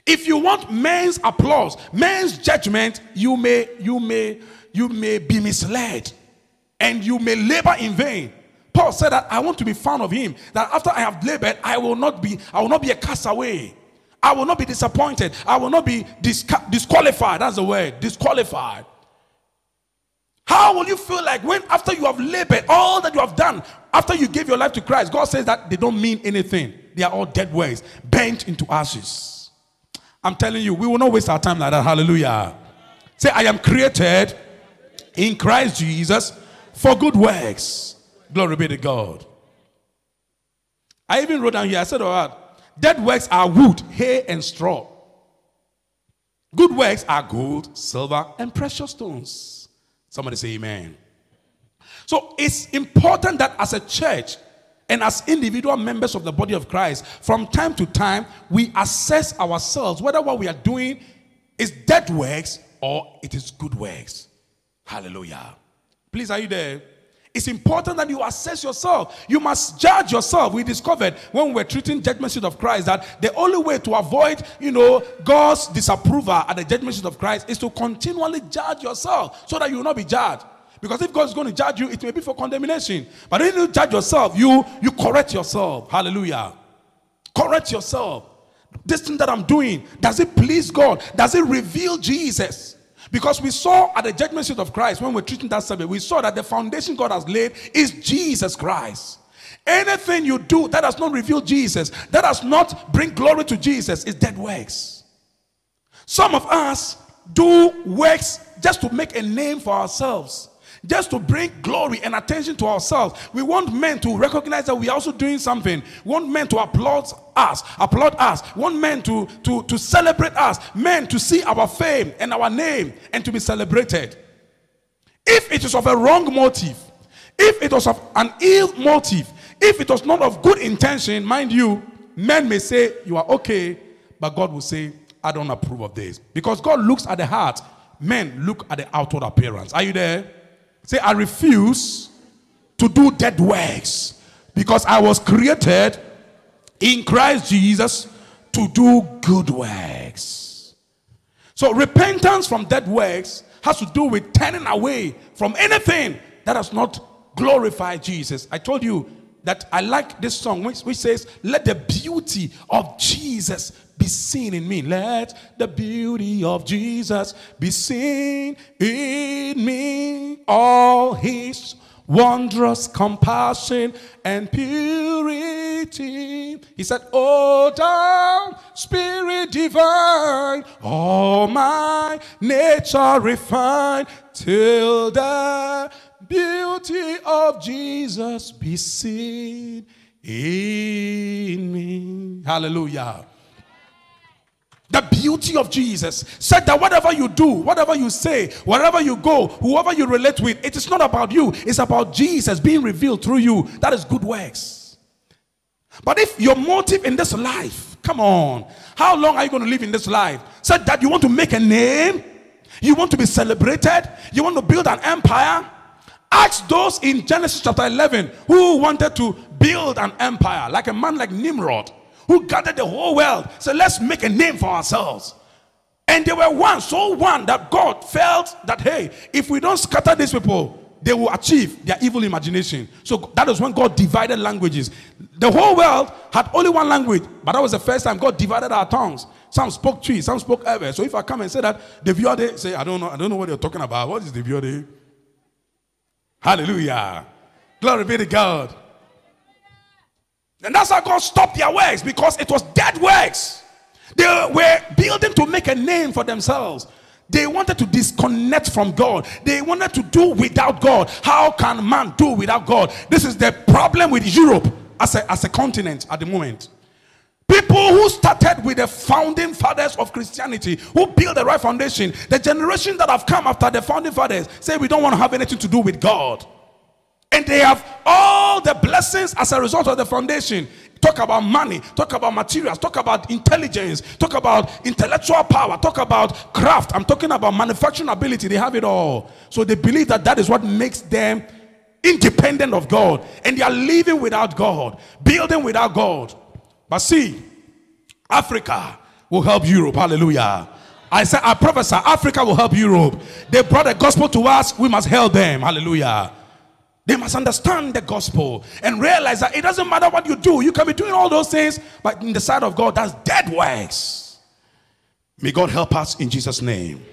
If 0.06 0.26
you 0.26 0.38
want 0.38 0.72
men's 0.72 1.18
applause, 1.22 1.76
men's 1.92 2.38
judgment, 2.38 3.00
you 3.14 3.36
may, 3.36 3.68
you 3.78 4.00
may, 4.00 4.40
you 4.72 4.88
may 4.88 5.18
be 5.18 5.40
misled 5.40 6.12
and 6.78 7.04
you 7.04 7.18
may 7.18 7.36
labor 7.36 7.76
in 7.78 7.92
vain. 7.92 8.32
Paul 8.72 8.92
said 8.92 9.10
that 9.10 9.26
I 9.30 9.40
want 9.40 9.58
to 9.58 9.64
be 9.64 9.72
found 9.72 10.02
of 10.02 10.10
him, 10.10 10.34
that 10.52 10.70
after 10.72 10.90
I 10.90 11.00
have 11.00 11.24
labored, 11.24 11.58
I 11.62 11.76
will 11.76 11.96
not 11.96 12.22
be, 12.22 12.38
I 12.52 12.60
will 12.60 12.68
not 12.68 12.82
be 12.82 12.90
a 12.90 12.96
castaway. 12.96 13.74
I 14.22 14.32
will 14.32 14.44
not 14.44 14.58
be 14.58 14.64
disappointed. 14.64 15.32
I 15.46 15.56
will 15.56 15.70
not 15.70 15.86
be 15.86 16.06
disqualified. 16.20 17.40
That's 17.40 17.56
the 17.56 17.64
word, 17.64 18.00
disqualified. 18.00 18.84
How 20.46 20.74
will 20.74 20.86
you 20.86 20.96
feel 20.96 21.24
like 21.24 21.42
when 21.42 21.62
after 21.70 21.94
you 21.94 22.04
have 22.04 22.20
labored, 22.20 22.64
all 22.68 23.00
that 23.00 23.14
you 23.14 23.20
have 23.20 23.34
done, 23.36 23.62
after 23.94 24.14
you 24.14 24.28
gave 24.28 24.48
your 24.48 24.58
life 24.58 24.72
to 24.72 24.80
Christ, 24.80 25.12
God 25.12 25.24
says 25.24 25.44
that 25.46 25.70
they 25.70 25.76
don't 25.76 26.00
mean 26.00 26.20
anything. 26.24 26.74
They 26.94 27.02
are 27.02 27.10
all 27.12 27.24
dead 27.24 27.52
words, 27.52 27.82
bent 28.04 28.46
into 28.48 28.66
ashes. 28.68 29.39
I'm 30.22 30.36
telling 30.36 30.62
you, 30.62 30.74
we 30.74 30.86
will 30.86 30.98
not 30.98 31.12
waste 31.12 31.28
our 31.28 31.38
time 31.38 31.58
like 31.58 31.70
that. 31.70 31.82
Hallelujah. 31.82 32.54
Say, 33.16 33.30
I 33.30 33.42
am 33.42 33.58
created 33.58 34.36
in 35.16 35.36
Christ 35.36 35.78
Jesus 35.78 36.32
for 36.72 36.94
good 36.94 37.16
works. 37.16 37.96
Glory 38.32 38.56
be 38.56 38.68
to 38.68 38.76
God. 38.76 39.24
I 41.08 41.22
even 41.22 41.40
wrote 41.40 41.54
down 41.54 41.68
here, 41.68 41.80
I 41.80 41.84
said, 41.84 42.00
right, 42.00 42.30
dead 42.78 43.02
works 43.02 43.28
are 43.30 43.48
wood, 43.48 43.80
hay, 43.90 44.24
and 44.26 44.42
straw. 44.44 44.86
Good 46.54 46.76
works 46.76 47.04
are 47.08 47.22
gold, 47.22 47.76
silver, 47.76 48.26
and 48.38 48.54
precious 48.54 48.90
stones. 48.92 49.68
Somebody 50.08 50.36
say 50.36 50.48
amen. 50.54 50.96
So 52.06 52.34
it's 52.38 52.68
important 52.70 53.38
that 53.38 53.54
as 53.58 53.72
a 53.72 53.80
church, 53.80 54.36
And 54.90 55.04
as 55.04 55.22
individual 55.28 55.76
members 55.76 56.16
of 56.16 56.24
the 56.24 56.32
body 56.32 56.52
of 56.52 56.68
Christ, 56.68 57.06
from 57.06 57.46
time 57.46 57.74
to 57.76 57.86
time, 57.86 58.26
we 58.50 58.72
assess 58.76 59.38
ourselves 59.38 60.02
whether 60.02 60.20
what 60.20 60.40
we 60.40 60.48
are 60.48 60.52
doing 60.52 61.00
is 61.56 61.70
dead 61.70 62.10
works 62.10 62.58
or 62.80 63.18
it 63.22 63.32
is 63.32 63.52
good 63.52 63.74
works. 63.74 64.26
Hallelujah. 64.84 65.54
Please, 66.10 66.28
are 66.32 66.40
you 66.40 66.48
there? 66.48 66.82
It's 67.32 67.46
important 67.46 67.98
that 67.98 68.10
you 68.10 68.20
assess 68.24 68.64
yourself. 68.64 69.24
You 69.28 69.38
must 69.38 69.78
judge 69.78 70.10
yourself. 70.10 70.52
We 70.52 70.64
discovered 70.64 71.14
when 71.30 71.46
we 71.46 71.52
were 71.52 71.62
treating 71.62 72.02
judgment 72.02 72.32
seat 72.32 72.42
of 72.42 72.58
Christ 72.58 72.86
that 72.86 73.22
the 73.22 73.32
only 73.34 73.58
way 73.58 73.78
to 73.78 73.94
avoid, 73.94 74.42
you 74.58 74.72
know, 74.72 75.04
God's 75.22 75.68
disapproval 75.68 76.32
at 76.32 76.56
the 76.56 76.64
judgment 76.64 76.96
seat 76.96 77.04
of 77.04 77.16
Christ 77.16 77.48
is 77.48 77.58
to 77.58 77.70
continually 77.70 78.40
judge 78.50 78.82
yourself 78.82 79.48
so 79.48 79.60
that 79.60 79.70
you 79.70 79.76
will 79.76 79.84
not 79.84 79.94
be 79.94 80.04
judged. 80.04 80.44
Because 80.80 81.02
if 81.02 81.12
God 81.12 81.28
is 81.28 81.34
going 81.34 81.46
to 81.46 81.52
judge 81.52 81.80
you, 81.80 81.90
it 81.90 82.02
may 82.02 82.10
be 82.10 82.20
for 82.20 82.34
condemnation. 82.34 83.06
But 83.28 83.42
if 83.42 83.54
you 83.54 83.68
judge 83.68 83.92
yourself, 83.92 84.38
you 84.38 84.64
you 84.80 84.90
correct 84.92 85.34
yourself. 85.34 85.90
Hallelujah. 85.90 86.54
Correct 87.36 87.70
yourself. 87.70 88.26
This 88.86 89.02
thing 89.02 89.16
that 89.18 89.28
I'm 89.28 89.42
doing, 89.44 89.84
does 90.00 90.20
it 90.20 90.34
please 90.36 90.70
God? 90.70 91.02
Does 91.16 91.34
it 91.34 91.44
reveal 91.44 91.98
Jesus? 91.98 92.76
Because 93.10 93.42
we 93.42 93.50
saw 93.50 93.92
at 93.96 94.04
the 94.04 94.12
judgment 94.12 94.46
seat 94.46 94.58
of 94.58 94.72
Christ 94.72 95.00
when 95.00 95.12
we're 95.12 95.22
treating 95.22 95.48
that 95.48 95.64
subject, 95.64 95.90
we 95.90 95.98
saw 95.98 96.20
that 96.20 96.34
the 96.34 96.42
foundation 96.42 96.94
God 96.94 97.10
has 97.10 97.28
laid 97.28 97.52
is 97.74 97.90
Jesus 97.92 98.54
Christ. 98.54 99.18
Anything 99.66 100.24
you 100.24 100.38
do 100.38 100.68
that 100.68 100.82
does 100.82 100.98
not 100.98 101.12
reveal 101.12 101.40
Jesus, 101.40 101.90
that 102.10 102.22
does 102.22 102.44
not 102.44 102.92
bring 102.92 103.10
glory 103.10 103.44
to 103.44 103.56
Jesus, 103.56 104.04
is 104.04 104.14
dead 104.14 104.38
works. 104.38 105.04
Some 106.06 106.34
of 106.34 106.46
us 106.46 106.96
do 107.32 107.72
works 107.84 108.40
just 108.60 108.80
to 108.82 108.92
make 108.92 109.16
a 109.16 109.22
name 109.22 109.60
for 109.60 109.74
ourselves 109.74 110.49
just 110.86 111.10
to 111.10 111.18
bring 111.18 111.50
glory 111.62 112.00
and 112.02 112.14
attention 112.14 112.56
to 112.56 112.66
ourselves. 112.66 113.28
We 113.32 113.42
want 113.42 113.72
men 113.72 113.98
to 114.00 114.16
recognize 114.16 114.66
that 114.66 114.74
we 114.74 114.88
are 114.88 114.94
also 114.94 115.12
doing 115.12 115.38
something. 115.38 115.82
We 116.04 116.10
want 116.10 116.28
men 116.28 116.48
to 116.48 116.58
applaud 116.58 117.12
us, 117.36 117.62
applaud 117.78 118.16
us. 118.18 118.42
We 118.56 118.62
want 118.62 118.76
men 118.76 119.02
to, 119.02 119.26
to, 119.44 119.62
to 119.64 119.78
celebrate 119.78 120.34
us, 120.36 120.58
men 120.74 121.06
to 121.08 121.18
see 121.18 121.42
our 121.42 121.68
fame 121.68 122.14
and 122.18 122.32
our 122.32 122.48
name 122.48 122.94
and 123.12 123.24
to 123.24 123.32
be 123.32 123.38
celebrated. 123.38 124.16
If 125.26 125.52
it 125.52 125.64
is 125.64 125.74
of 125.74 125.86
a 125.86 125.96
wrong 125.96 126.32
motive, 126.34 126.78
if 127.38 127.62
it 127.62 127.72
was 127.72 127.86
of 127.86 128.00
an 128.16 128.32
ill 128.40 128.72
motive, 128.74 129.30
if 129.60 129.80
it 129.80 129.90
was 129.90 130.04
not 130.04 130.22
of 130.22 130.42
good 130.42 130.58
intention, 130.58 131.24
mind 131.24 131.52
you, 131.52 131.82
men 132.16 132.48
may 132.48 132.58
say 132.58 132.94
you 133.04 133.16
are 133.16 133.26
okay, 133.26 133.78
but 134.18 134.30
God 134.30 134.52
will 134.52 134.60
say, 134.60 134.92
I 135.22 135.32
don't 135.32 135.50
approve 135.50 135.82
of 135.82 135.94
this. 135.94 136.18
Because 136.18 136.60
God 136.60 136.80
looks 136.80 137.06
at 137.06 137.18
the 137.18 137.26
heart, 137.26 137.60
men 138.00 138.34
look 138.46 138.66
at 138.70 138.78
the 138.78 138.96
outward 138.96 139.22
appearance. 139.22 139.74
Are 139.74 139.82
you 139.82 139.92
there? 139.92 140.39
Say, 140.84 140.98
I 140.98 141.12
refuse 141.12 142.10
to 142.78 142.88
do 142.88 143.10
dead 143.10 143.38
works 143.38 144.20
because 144.54 144.84
I 144.86 145.00
was 145.00 145.18
created 145.18 145.98
in 146.80 147.04
Christ 147.04 147.50
Jesus 147.50 148.08
to 148.52 148.68
do 148.68 149.02
good 149.20 149.50
works. 149.50 150.74
So, 151.54 151.72
repentance 151.72 152.46
from 152.46 152.64
dead 152.64 152.88
works 152.88 153.44
has 153.62 153.78
to 153.78 153.86
do 153.86 154.04
with 154.04 154.32
turning 154.32 154.66
away 154.66 155.14
from 155.34 155.54
anything 155.58 156.18
that 156.44 156.54
does 156.54 156.72
not 156.72 157.36
glorify 157.36 157.96
Jesus. 157.98 158.48
I 158.50 158.58
told 158.58 158.82
you 158.82 159.08
that 159.44 159.66
I 159.72 159.80
like 159.80 160.20
this 160.20 160.34
song 160.34 160.64
which, 160.64 160.80
which 160.80 160.96
says, 160.96 161.26
Let 161.42 161.64
the 161.64 161.74
beauty 161.74 162.50
of 162.68 162.98
Jesus 162.98 163.72
be 164.00 164.06
seen 164.06 164.54
in 164.54 164.66
me. 164.66 164.82
Let 164.82 165.36
the 165.58 165.68
beauty 165.68 166.42
of 166.42 166.64
Jesus 166.64 167.34
be 167.58 167.70
seen 167.70 168.56
in 168.80 169.64
me. 169.64 170.38
All 170.48 171.14
his 171.14 171.76
wondrous 172.10 172.88
compassion 172.88 173.94
and 174.24 174.50
purity. 174.50 176.00
He 176.76 176.82
said, 176.82 177.02
Oh, 177.12 177.72
thou 177.76 178.58
spirit 178.74 179.52
divine, 179.52 180.64
all 180.82 181.46
my 181.46 182.18
nature 182.40 183.20
refined, 183.20 184.08
till 184.32 185.12
the 185.12 185.92
beauty 186.26 187.16
of 187.24 187.62
Jesus 187.62 188.50
be 188.50 188.76
seen 188.76 189.86
in 190.24 191.72
me. 191.72 192.42
Hallelujah. 192.44 193.24
The 194.90 195.02
beauty 195.02 195.56
of 195.56 195.70
Jesus 195.70 196.24
said 196.40 196.66
that 196.66 196.80
whatever 196.80 197.12
you 197.12 197.28
do, 197.28 197.46
whatever 197.46 197.94
you 197.94 198.10
say, 198.10 198.50
wherever 198.64 199.00
you 199.00 199.16
go, 199.16 199.46
whoever 199.46 199.92
you 199.92 200.06
relate 200.06 200.40
with, 200.40 200.64
it 200.64 200.74
is 200.74 200.90
not 200.90 201.00
about 201.00 201.30
you, 201.30 201.52
it's 201.54 201.78
about 201.78 202.12
Jesus 202.12 202.58
being 202.58 202.82
revealed 202.82 203.22
through 203.22 203.38
you. 203.38 203.68
That 203.80 203.92
is 203.92 204.04
good 204.04 204.24
works. 204.24 204.98
But 206.04 206.18
if 206.18 206.40
your 206.40 206.56
motive 206.56 207.04
in 207.04 207.14
this 207.14 207.32
life, 207.32 207.96
come 208.02 208.20
on, 208.20 208.66
how 208.96 209.16
long 209.16 209.36
are 209.36 209.44
you 209.44 209.50
going 209.50 209.62
to 209.62 209.68
live 209.68 209.82
in 209.82 209.92
this 209.92 210.08
life? 210.08 210.42
Said 210.62 210.84
that 210.86 211.02
you 211.02 211.08
want 211.08 211.22
to 211.22 211.28
make 211.28 211.52
a 211.52 211.60
name, 211.60 212.24
you 212.80 212.94
want 212.96 213.12
to 213.12 213.16
be 213.16 213.26
celebrated, 213.26 214.10
you 214.32 214.42
want 214.42 214.56
to 214.56 214.62
build 214.62 214.88
an 214.88 214.98
empire. 215.04 215.68
Ask 216.32 216.66
those 216.68 216.98
in 217.02 217.26
Genesis 217.26 217.60
chapter 217.60 217.86
11 217.86 218.30
who 218.46 218.78
wanted 218.78 219.14
to 219.16 219.36
build 219.58 219.98
an 219.98 220.12
empire, 220.18 220.68
like 220.70 220.88
a 220.88 220.92
man 220.92 221.16
like 221.16 221.30
Nimrod 221.30 221.92
who 222.30 222.46
gathered 222.46 222.76
the 222.76 222.86
whole 222.86 223.16
world. 223.16 223.48
So 223.58 223.72
let's 223.72 224.00
make 224.00 224.22
a 224.22 224.28
name 224.28 224.56
for 224.56 224.66
ourselves. 224.68 225.34
And 226.06 226.24
they 226.24 226.32
were 226.32 226.48
one, 226.48 226.80
so 226.80 227.08
one 227.08 227.44
that 227.46 227.72
God 227.72 228.04
felt 228.04 228.54
that, 228.66 228.80
hey, 228.80 229.10
if 229.32 229.50
we 229.50 229.58
don't 229.58 229.76
scatter 229.76 230.14
these 230.14 230.30
people, 230.30 230.96
they 231.02 231.12
will 231.12 231.28
achieve 231.30 231.84
their 231.84 231.98
evil 232.00 232.22
imagination. 232.22 232.88
So 233.02 233.32
that 233.34 233.48
was 233.48 233.60
when 233.60 233.72
God 233.72 233.96
divided 233.96 234.38
languages. 234.38 234.92
The 235.38 235.50
whole 235.50 235.74
world 235.74 236.12
had 236.32 236.48
only 236.54 236.70
one 236.70 236.88
language, 236.88 237.24
but 237.42 237.50
that 237.50 237.62
was 237.62 237.72
the 237.72 237.80
first 237.80 238.04
time 238.04 238.16
God 238.16 238.36
divided 238.36 238.70
our 238.70 238.88
tongues. 238.88 239.26
Some 239.50 239.72
spoke 239.72 240.00
Twi, 240.00 240.20
some 240.20 240.38
spoke 240.38 240.62
Ewe. 240.64 240.92
So 240.92 241.02
if 241.02 241.16
I 241.16 241.22
come 241.22 241.40
and 241.40 241.50
say 241.50 241.62
that 241.62 241.80
the 242.04 242.12
Viode, 242.12 242.56
say, 242.60 242.76
I 242.76 242.84
don't 242.84 243.00
know, 243.00 243.10
I 243.10 243.16
don't 243.16 243.28
know 243.28 243.36
what 243.36 243.48
you're 243.48 243.58
talking 243.58 243.80
about. 243.80 244.08
What 244.08 244.22
is 244.22 244.30
the 244.30 244.40
Viode? 244.40 244.86
Hallelujah. 246.40 247.26
Glory 247.80 248.04
be 248.04 248.18
to 248.18 248.26
God. 248.26 248.76
And 250.62 250.74
that's 250.74 250.90
how 250.90 251.00
God 251.00 251.18
stopped 251.18 251.56
their 251.56 251.72
works 251.72 252.02
because 252.02 252.38
it 252.38 252.50
was 252.50 252.62
dead 252.74 252.98
works. 252.98 253.62
They 254.16 254.50
were 254.52 254.80
building 254.96 255.32
to 255.34 255.46
make 255.46 255.68
a 255.68 255.74
name 255.74 256.12
for 256.12 256.24
themselves. 256.24 256.86
They 257.30 257.46
wanted 257.46 257.78
to 257.78 257.86
disconnect 257.86 258.70
from 258.70 258.92
God. 258.92 259.26
They 259.44 259.62
wanted 259.62 259.94
to 259.94 260.02
do 260.02 260.30
without 260.30 260.80
God. 260.80 261.08
How 261.22 261.52
can 261.52 261.88
man 261.88 262.12
do 262.16 262.32
without 262.32 262.66
God? 262.66 262.92
This 263.08 263.24
is 263.24 263.36
the 263.36 263.52
problem 263.68 264.10
with 264.10 264.26
Europe 264.26 264.66
as 264.98 265.14
a, 265.14 265.30
as 265.30 265.44
a 265.44 265.48
continent 265.48 266.06
at 266.10 266.20
the 266.20 266.26
moment. 266.26 266.68
People 267.48 267.88
who 267.88 268.08
started 268.08 268.64
with 268.64 268.76
the 268.76 268.86
founding 268.86 269.54
fathers 269.54 269.96
of 269.96 270.12
Christianity, 270.12 270.78
who 270.94 271.06
built 271.08 271.36
the 271.36 271.44
right 271.44 271.60
foundation, 271.60 272.12
the 272.28 272.38
generation 272.38 272.96
that 272.96 273.08
have 273.10 273.26
come 273.26 273.46
after 273.46 273.70
the 273.70 273.82
founding 273.82 274.12
fathers 274.12 274.48
say 274.60 274.76
we 274.76 274.88
don't 274.88 275.02
want 275.02 275.14
to 275.14 275.16
have 275.16 275.32
anything 275.32 275.58
to 275.58 275.68
do 275.68 275.78
with 275.78 276.00
God. 276.00 276.44
And 277.32 277.46
they 277.46 277.60
have 277.60 277.84
all 278.04 278.60
the 278.60 278.74
blessings 278.74 279.34
as 279.34 279.52
a 279.52 279.60
result 279.60 279.86
of 279.88 279.96
the 279.96 280.06
foundation. 280.06 280.66
Talk 281.00 281.18
about 281.18 281.40
money, 281.40 281.80
talk 281.96 282.12
about 282.12 282.34
materials, 282.34 282.78
talk 282.78 282.96
about 282.96 283.30
intelligence, 283.30 284.02
talk 284.18 284.34
about 284.34 284.84
intellectual 284.86 285.42
power, 285.44 285.78
talk 285.78 285.98
about 285.98 286.52
craft. 286.52 286.94
I'm 286.94 287.04
talking 287.04 287.30
about 287.30 287.52
manufacturing 287.54 288.10
ability. 288.10 288.48
They 288.48 288.56
have 288.56 288.74
it 288.74 288.84
all. 288.84 289.30
So 289.48 289.64
they 289.64 289.76
believe 289.76 290.08
that 290.08 290.24
that 290.24 290.38
is 290.38 290.48
what 290.48 290.62
makes 290.62 291.00
them 291.00 291.42
independent 292.02 292.74
of 292.74 292.88
God. 292.88 293.24
And 293.44 293.56
they 293.56 293.62
are 293.62 293.70
living 293.70 294.20
without 294.20 294.56
God, 294.56 295.00
building 295.22 295.62
without 295.62 295.94
God. 295.94 296.34
But 296.88 296.98
see, 296.98 297.42
Africa 298.28 298.98
will 299.30 299.42
help 299.42 299.66
Europe. 299.66 299.94
Hallelujah. 299.94 300.68
I 301.10 301.24
said, 301.24 301.40
I 301.42 301.54
prophesy, 301.54 301.96
Africa 301.96 302.44
will 302.44 302.56
help 302.56 302.76
Europe. 302.76 303.20
They 303.48 303.62
brought 303.62 303.86
the 303.86 303.94
gospel 303.94 304.28
to 304.28 304.42
us, 304.42 304.78
we 304.78 304.88
must 304.88 305.08
help 305.08 305.32
them. 305.32 305.62
Hallelujah. 305.62 306.32
They 307.06 307.16
must 307.16 307.34
understand 307.34 307.94
the 307.94 308.00
gospel 308.00 308.64
and 308.82 309.00
realize 309.00 309.40
that 309.40 309.56
it 309.56 309.62
doesn't 309.62 309.88
matter 309.88 310.08
what 310.08 310.26
you 310.26 310.36
do. 310.36 310.62
You 310.62 310.72
can 310.72 310.86
be 310.86 310.92
doing 310.92 311.12
all 311.12 311.28
those 311.28 311.50
things, 311.50 311.80
but 312.02 312.22
in 312.22 312.32
the 312.32 312.40
sight 312.40 312.62
of 312.62 312.76
God, 312.76 312.94
that's 312.94 313.14
dead 313.24 313.48
works. 313.50 314.38
May 315.40 315.52
God 315.52 315.70
help 315.70 315.94
us 315.94 316.20
in 316.20 316.28
Jesus' 316.28 316.60
name. 316.60 317.04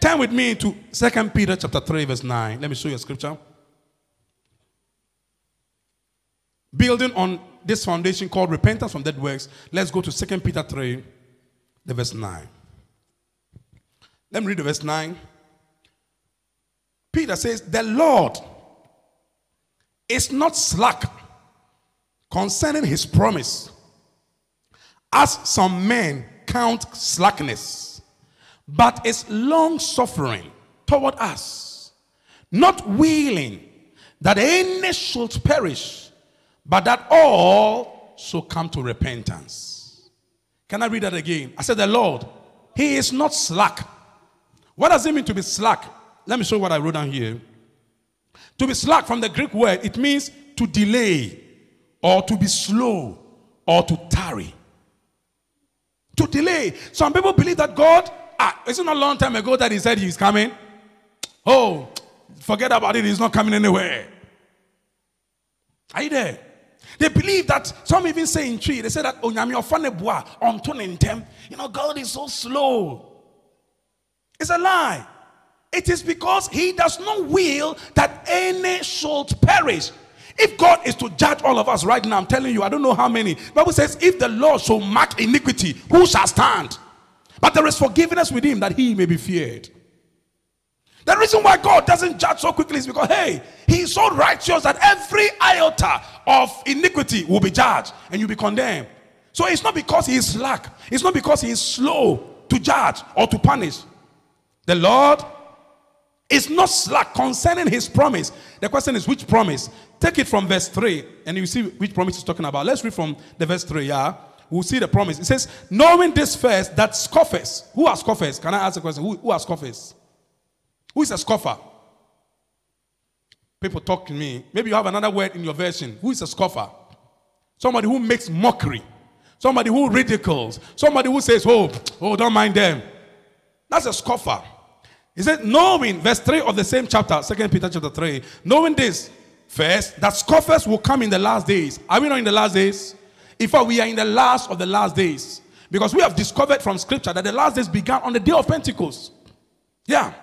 Turn 0.00 0.18
with 0.18 0.32
me 0.32 0.54
to 0.54 0.74
Second 0.92 1.34
Peter 1.34 1.56
chapter 1.56 1.80
3, 1.80 2.04
verse 2.06 2.22
9. 2.22 2.60
Let 2.60 2.70
me 2.70 2.76
show 2.76 2.88
you 2.88 2.94
a 2.94 2.98
scripture. 2.98 3.36
Building 6.74 7.12
on 7.14 7.40
this 7.64 7.84
foundation 7.84 8.28
called 8.28 8.50
repentance 8.50 8.92
from 8.92 9.02
dead 9.02 9.20
works, 9.20 9.48
let's 9.72 9.90
go 9.90 10.00
to 10.00 10.12
Second 10.12 10.44
Peter 10.44 10.62
3, 10.62 11.02
the 11.84 11.94
verse 11.94 12.14
9. 12.14 12.48
Let 14.30 14.42
me 14.42 14.48
read 14.48 14.58
the 14.58 14.62
verse 14.62 14.82
9. 14.82 15.18
Peter 17.12 17.36
says, 17.36 17.62
The 17.62 17.82
Lord 17.82 18.38
is 20.08 20.32
not 20.32 20.56
slack 20.56 21.04
concerning 22.30 22.84
his 22.84 23.04
promise, 23.06 23.70
as 25.12 25.38
some 25.48 25.86
men 25.86 26.24
count 26.46 26.84
slackness, 26.94 28.02
but 28.66 29.04
is 29.06 29.28
long 29.28 29.78
suffering 29.78 30.50
toward 30.86 31.14
us, 31.16 31.92
not 32.50 32.86
willing 32.88 33.60
that 34.20 34.38
any 34.38 34.92
should 34.92 35.42
perish, 35.44 36.10
but 36.66 36.84
that 36.84 37.06
all 37.10 38.14
should 38.18 38.48
come 38.48 38.68
to 38.70 38.82
repentance. 38.82 40.10
Can 40.68 40.82
I 40.82 40.86
read 40.86 41.04
that 41.04 41.14
again? 41.14 41.54
I 41.56 41.62
said, 41.62 41.76
The 41.78 41.86
Lord, 41.86 42.26
He 42.76 42.96
is 42.96 43.12
not 43.12 43.32
slack. 43.32 43.88
What 44.74 44.90
does 44.90 45.06
it 45.06 45.14
mean 45.14 45.24
to 45.24 45.34
be 45.34 45.42
slack? 45.42 45.84
Let 46.26 46.38
me 46.38 46.44
show 46.44 46.56
you 46.56 46.62
what 46.62 46.72
I 46.72 46.78
wrote 46.78 46.94
down 46.94 47.10
here. 47.10 47.40
To 48.58 48.66
be 48.66 48.74
slack 48.74 49.06
from 49.06 49.20
the 49.20 49.28
Greek 49.28 49.54
word, 49.54 49.84
it 49.84 49.96
means 49.96 50.30
to 50.56 50.66
delay 50.66 51.40
or 52.02 52.22
to 52.22 52.36
be 52.36 52.46
slow 52.46 53.18
or 53.66 53.82
to 53.84 53.96
tarry. 54.10 54.54
To 56.16 56.26
delay. 56.26 56.74
Some 56.92 57.12
people 57.12 57.32
believe 57.32 57.58
that 57.58 57.76
God, 57.76 58.10
ah, 58.38 58.62
it's 58.66 58.78
not 58.78 58.96
a 58.96 58.98
long 58.98 59.16
time 59.16 59.36
ago 59.36 59.56
that 59.56 59.70
He 59.70 59.78
said 59.78 59.98
He's 59.98 60.16
coming. 60.16 60.50
Oh, 61.46 61.88
forget 62.40 62.72
about 62.72 62.96
it, 62.96 63.04
He's 63.04 63.20
not 63.20 63.32
coming 63.32 63.54
anywhere. 63.54 64.08
Are 65.94 66.02
you 66.02 66.10
there? 66.10 66.40
They 66.98 67.08
believe 67.08 67.46
that 67.46 67.72
some 67.84 68.06
even 68.06 68.26
say 68.26 68.50
in 68.50 68.58
Twi, 68.58 68.80
they 68.80 68.88
say 68.88 69.02
that. 69.02 69.22
You 69.22 69.32
know, 71.56 71.68
God 71.68 71.98
is 71.98 72.10
so 72.10 72.26
slow. 72.26 73.04
It's 74.40 74.50
a 74.50 74.58
lie. 74.58 75.06
It 75.72 75.88
is 75.88 76.02
because 76.02 76.48
he 76.48 76.72
does 76.72 76.98
not 76.98 77.26
will 77.26 77.76
that 77.94 78.24
any 78.28 78.82
should 78.82 79.28
perish. 79.42 79.90
If 80.38 80.56
God 80.56 80.86
is 80.86 80.94
to 80.96 81.10
judge 81.10 81.42
all 81.42 81.58
of 81.58 81.68
us 81.68 81.84
right 81.84 82.04
now, 82.04 82.16
I'm 82.16 82.26
telling 82.26 82.54
you, 82.54 82.62
I 82.62 82.68
don't 82.68 82.82
know 82.82 82.94
how 82.94 83.08
many. 83.08 83.36
Bible 83.54 83.72
says, 83.72 83.98
if 84.00 84.18
the 84.18 84.28
Lord 84.28 84.60
shall 84.60 84.80
mark 84.80 85.20
iniquity, 85.20 85.76
who 85.90 86.06
shall 86.06 86.26
stand? 86.26 86.78
But 87.40 87.54
there 87.54 87.66
is 87.66 87.76
forgiveness 87.78 88.30
with 88.30 88.44
him 88.44 88.60
that 88.60 88.72
he 88.72 88.94
may 88.94 89.06
be 89.06 89.16
feared. 89.16 89.68
The 91.08 91.16
reason 91.16 91.42
why 91.42 91.56
God 91.56 91.86
doesn't 91.86 92.18
judge 92.18 92.40
so 92.40 92.52
quickly 92.52 92.76
is 92.76 92.86
because, 92.86 93.08
hey, 93.08 93.42
He's 93.66 93.94
so 93.94 94.10
righteous 94.14 94.62
that 94.64 94.76
every 94.82 95.28
iota 95.40 96.02
of 96.26 96.50
iniquity 96.66 97.24
will 97.24 97.40
be 97.40 97.50
judged 97.50 97.94
and 98.10 98.20
you'll 98.20 98.28
be 98.28 98.36
condemned. 98.36 98.88
So 99.32 99.46
it's 99.46 99.62
not 99.62 99.74
because 99.74 100.04
He 100.04 100.16
is 100.16 100.34
slack, 100.34 100.66
it's 100.92 101.02
not 101.02 101.14
because 101.14 101.40
He 101.40 101.48
is 101.48 101.62
slow 101.62 102.28
to 102.50 102.58
judge 102.58 103.00
or 103.16 103.26
to 103.26 103.38
punish. 103.38 103.78
The 104.66 104.74
Lord 104.74 105.24
is 106.28 106.50
not 106.50 106.66
slack 106.66 107.14
concerning 107.14 107.68
His 107.68 107.88
promise. 107.88 108.32
The 108.60 108.68
question 108.68 108.96
is, 108.96 109.08
which 109.08 109.26
promise? 109.26 109.70
Take 109.98 110.18
it 110.18 110.28
from 110.28 110.46
verse 110.46 110.68
3 110.68 111.04
and 111.26 111.36
you 111.36 111.46
see 111.46 111.62
which 111.62 111.94
promise 111.94 112.16
he's 112.16 112.24
talking 112.24 112.44
about. 112.44 112.66
Let's 112.66 112.84
read 112.84 112.94
from 112.94 113.16
the 113.38 113.46
verse 113.46 113.64
3, 113.64 113.86
yeah? 113.86 114.14
We'll 114.50 114.62
see 114.62 114.78
the 114.78 114.88
promise. 114.88 115.18
It 115.18 115.26
says, 115.26 115.48
knowing 115.70 116.14
this 116.14 116.36
first, 116.36 116.76
that 116.76 116.94
scoffers, 116.94 117.64
who 117.74 117.86
are 117.86 117.96
scoffers? 117.96 118.38
Can 118.38 118.54
I 118.54 118.66
ask 118.66 118.78
a 118.78 118.80
question? 118.80 119.02
Who, 119.04 119.16
who 119.16 119.30
are 119.30 119.38
scoffers? 119.38 119.94
Who 120.94 121.02
is 121.02 121.10
a 121.10 121.18
scoffer? 121.18 121.58
People 123.60 123.80
talk 123.80 124.06
to 124.06 124.12
me. 124.12 124.44
Maybe 124.52 124.70
you 124.70 124.76
have 124.76 124.86
another 124.86 125.10
word 125.10 125.34
in 125.34 125.44
your 125.44 125.54
version. 125.54 125.98
Who 126.00 126.12
is 126.12 126.22
a 126.22 126.26
scoffer? 126.26 126.70
Somebody 127.58 127.88
who 127.88 127.98
makes 127.98 128.30
mockery. 128.30 128.82
Somebody 129.38 129.70
who 129.70 129.90
ridicules. 129.90 130.60
Somebody 130.76 131.10
who 131.10 131.20
says, 131.20 131.44
oh, 131.46 131.70
oh, 132.00 132.16
don't 132.16 132.32
mind 132.32 132.54
them. 132.54 132.82
That's 133.68 133.86
a 133.86 133.92
scoffer. 133.92 134.42
He 135.18 135.24
said, 135.24 135.44
knowing, 135.44 136.00
verse 136.00 136.20
3 136.20 136.42
of 136.42 136.54
the 136.54 136.62
same 136.62 136.86
chapter, 136.86 137.20
Second 137.24 137.50
Peter 137.50 137.68
chapter 137.68 137.90
3, 137.90 138.22
knowing 138.44 138.76
this, 138.76 139.10
first, 139.48 140.00
that 140.00 140.10
scoffers 140.10 140.64
will 140.64 140.78
come 140.78 141.02
in 141.02 141.10
the 141.10 141.18
last 141.18 141.44
days. 141.44 141.80
Are 141.88 142.00
we 142.00 142.08
not 142.08 142.18
in 142.18 142.24
the 142.24 142.30
last 142.30 142.54
days? 142.54 142.94
In 143.36 143.48
fact, 143.48 143.66
we 143.66 143.80
are 143.80 143.88
in 143.88 143.96
the 143.96 144.04
last 144.04 144.48
of 144.48 144.60
the 144.60 144.66
last 144.66 144.94
days. 144.94 145.40
Because 145.72 145.92
we 145.92 146.02
have 146.02 146.14
discovered 146.14 146.62
from 146.62 146.78
scripture 146.78 147.12
that 147.12 147.24
the 147.24 147.32
last 147.32 147.56
days 147.56 147.66
began 147.66 148.00
on 148.02 148.12
the 148.12 148.20
day 148.20 148.30
of 148.30 148.46
Pentecost. 148.46 149.10
Yeah. 149.86 150.14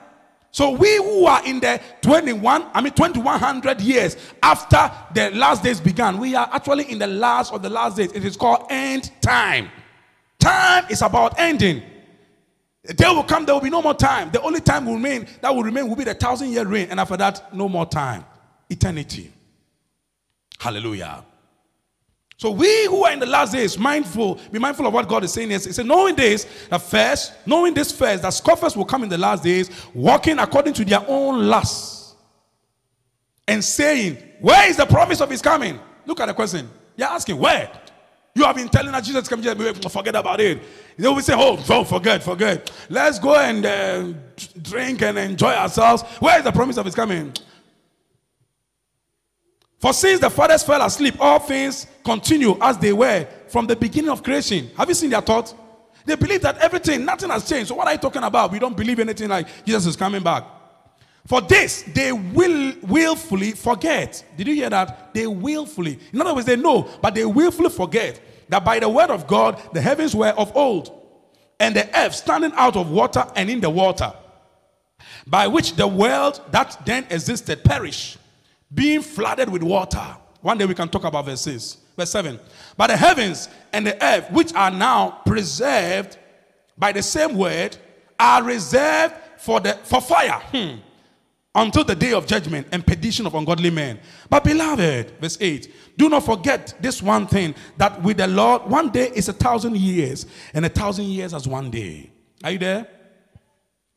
So 0.52 0.72
we 0.72 0.96
who 0.96 1.26
are 1.26 1.46
in 1.46 1.60
the 1.60 1.82
21, 2.02 2.66
I 2.74 2.80
mean 2.80 2.94
2100 2.94 3.82
years 3.82 4.16
after 4.42 4.90
the 5.14 5.30
last 5.32 5.62
days 5.62 5.82
began, 5.82 6.20
we 6.20 6.36
are 6.36 6.48
actually 6.54 6.90
in 6.90 7.00
the 7.00 7.08
last 7.08 7.52
of 7.52 7.62
the 7.62 7.70
last 7.70 7.98
days. 7.98 8.14
It 8.14 8.24
is 8.24 8.38
called 8.38 8.68
end 8.70 9.12
time. 9.20 9.72
Time 10.40 10.86
is 10.90 11.02
about 11.02 11.38
ending. 11.38 11.84
The 12.86 12.94
day 12.94 13.10
will 13.10 13.24
come, 13.24 13.46
there 13.46 13.56
will 13.56 13.62
be 13.62 13.70
no 13.70 13.82
more 13.82 13.94
time. 13.94 14.30
The 14.32 14.42
only 14.42 14.62
time 14.62 14.86
will 14.86 14.96
remain 14.96 15.28
that 15.42 15.54
will 15.54 15.64
remain 15.64 15.88
will 15.88 15.96
be 15.96 16.04
the 16.04 16.14
thousand 16.14 16.52
year 16.52 16.66
reign, 16.66 16.88
and 16.92 17.00
after 17.00 17.18
that, 17.18 17.54
no 17.54 17.68
more 17.68 17.86
time. 17.86 18.26
Eternity. 18.70 19.32
Hallelujah. 20.60 21.24
So 22.38 22.52
we 22.52 22.86
who 22.88 23.06
are 23.06 23.14
in 23.14 23.20
the 23.20 23.26
last 23.26 23.54
days, 23.54 23.78
mindful, 23.78 24.40
be 24.52 24.60
mindful 24.60 24.86
of 24.86 24.94
what 24.94 25.08
God 25.08 25.24
is 25.24 25.32
saying 25.32 25.50
He 25.52 25.58
said, 25.58 25.86
knowing 25.86 26.16
this, 26.16 26.46
that 26.70 26.82
first, 26.82 27.34
knowing 27.46 27.74
this 27.74 27.92
first, 27.92 28.24
that 28.24 28.34
scoffers 28.34 28.76
will 28.76 28.86
come 28.86 29.04
in 29.04 29.10
the 29.10 29.18
last 29.18 29.44
days, 29.44 29.70
walking 29.94 30.40
according 30.40 30.74
to 30.74 30.86
their 30.86 31.04
own 31.08 31.48
lusts, 31.48 32.16
and 33.48 33.64
saying, 33.64 34.18
Where 34.42 34.70
is 34.70 34.78
the 34.78 34.86
promise 34.86 35.22
of 35.22 35.30
his 35.30 35.42
coming? 35.42 35.80
Look 36.06 36.20
at 36.20 36.26
the 36.26 36.34
question. 36.34 36.70
You're 36.98 37.08
asking, 37.08 37.38
where? 37.38 37.72
You 38.38 38.44
have 38.44 38.58
been 38.58 38.68
telling 38.68 38.94
us 38.94 39.08
Jesus 39.08 39.30
coming, 39.30 39.74
forget 39.74 40.14
about 40.14 40.42
it. 40.42 40.62
They 40.98 41.08
will 41.08 41.22
say, 41.22 41.34
Oh, 41.38 41.56
don't 41.66 41.88
forget, 41.88 42.22
forget. 42.22 42.70
Let's 42.90 43.18
go 43.18 43.34
and 43.34 43.66
uh, 43.66 44.14
drink 44.62 45.02
and 45.04 45.18
enjoy 45.18 45.54
ourselves. 45.54 46.04
Where 46.20 46.38
is 46.38 46.44
the 46.44 46.52
promise 46.52 46.76
of 46.76 46.86
his 46.86 46.96
coming? 46.96 47.32
For 49.80 49.94
since 49.94 50.20
the 50.20 50.30
fathers 50.30 50.64
fell 50.64 50.82
asleep, 50.82 51.16
all 51.20 51.40
things 51.40 51.88
continue 52.04 52.58
as 52.62 52.78
they 52.78 52.92
were 52.92 53.26
from 53.48 53.68
the 53.68 53.76
beginning 53.76 54.12
of 54.12 54.22
creation. 54.22 54.70
Have 54.76 54.90
you 54.90 54.96
seen 54.96 55.12
their 55.12 55.22
thought? 55.22 55.54
They 56.06 56.16
believe 56.16 56.42
that 56.42 56.58
everything, 56.58 57.06
nothing 57.06 57.30
has 57.30 57.48
changed. 57.48 57.70
So 57.70 57.76
what 57.76 57.88
are 57.88 57.94
you 57.94 58.00
talking 58.00 58.24
about? 58.24 58.52
We 58.52 58.60
don't 58.60 58.76
believe 58.76 59.00
anything 59.00 59.30
like 59.30 59.48
Jesus 59.66 59.86
is 59.86 59.96
coming 59.96 60.22
back. 60.22 60.44
For 61.26 61.42
this, 61.42 61.84
they 61.94 62.12
will 62.12 62.74
willfully 62.84 63.52
forget. 63.54 64.24
Did 64.38 64.48
you 64.48 64.56
hear 64.56 64.70
that? 64.70 65.14
They 65.14 65.26
willfully. 65.26 66.00
In 66.14 66.22
other 66.22 66.36
words, 66.36 66.46
they 66.46 66.56
know, 66.56 66.88
but 67.02 67.16
they 67.16 67.26
willfully 67.26 67.70
forget 67.70 68.22
that 68.50 68.64
by 68.64 68.80
the 68.80 68.88
word 68.88 69.10
of 69.10 69.26
God, 69.26 69.60
the 69.74 69.82
heavens 69.82 70.16
were 70.16 70.30
of 70.30 70.56
old, 70.56 70.92
and 71.60 71.76
the 71.76 71.90
earth 71.98 72.14
standing 72.14 72.52
out 72.56 72.76
of 72.76 72.92
water 72.92 73.26
and 73.36 73.50
in 73.50 73.60
the 73.60 73.70
water, 73.70 74.14
by 75.26 75.48
which 75.48 75.76
the 75.76 75.88
world 75.88 76.42
that 76.52 76.80
then 76.86 77.08
existed 77.10 77.64
perished 77.64 78.18
being 78.74 79.02
flooded 79.02 79.50
with 79.50 79.64
water. 79.64 80.18
One 80.42 80.58
day 80.58 80.66
we 80.66 80.76
can 80.76 80.90
talk 80.90 81.06
about 81.06 81.26
verse 81.26 81.42
6. 81.42 81.78
Verse 81.98 82.12
7. 82.12 82.40
But 82.78 82.88
the 82.88 82.98
heavens 82.98 83.50
and 83.74 83.88
the 83.88 84.04
earth, 84.04 84.30
which 84.32 84.54
are 84.54 84.70
now 84.70 85.22
preserved 85.26 86.18
by 86.78 86.92
the 86.92 87.02
same 87.02 87.36
word, 87.36 87.78
are 88.20 88.44
reserved 88.44 89.16
for, 89.38 89.60
the, 89.60 89.74
for 89.84 90.02
fire 90.02 90.42
hmm, 90.52 90.76
until 91.56 91.86
the 91.86 91.96
day 91.96 92.12
of 92.12 92.28
judgment 92.28 92.68
and 92.72 92.86
perdition 92.86 93.26
of 93.26 93.34
ungodly 93.34 93.70
men. 93.70 94.00
But 94.30 94.44
beloved, 94.44 95.14
verse 95.22 95.38
8, 95.40 95.74
do 95.98 96.10
not 96.10 96.26
forget 96.26 96.76
this 96.82 97.02
one 97.02 97.26
thing 97.26 97.56
that 97.78 98.02
with 98.04 98.18
the 98.18 98.28
Lord, 98.28 98.64
one 98.70 98.90
day 98.90 99.10
is 99.16 99.30
a 99.30 99.34
thousand 99.34 99.78
years, 99.78 100.26
and 100.54 100.66
a 100.66 100.70
thousand 100.70 101.06
years 101.06 101.34
as 101.34 101.48
one 101.48 101.72
day. 101.72 102.12
Are 102.44 102.52
you 102.52 102.60
there? 102.60 102.88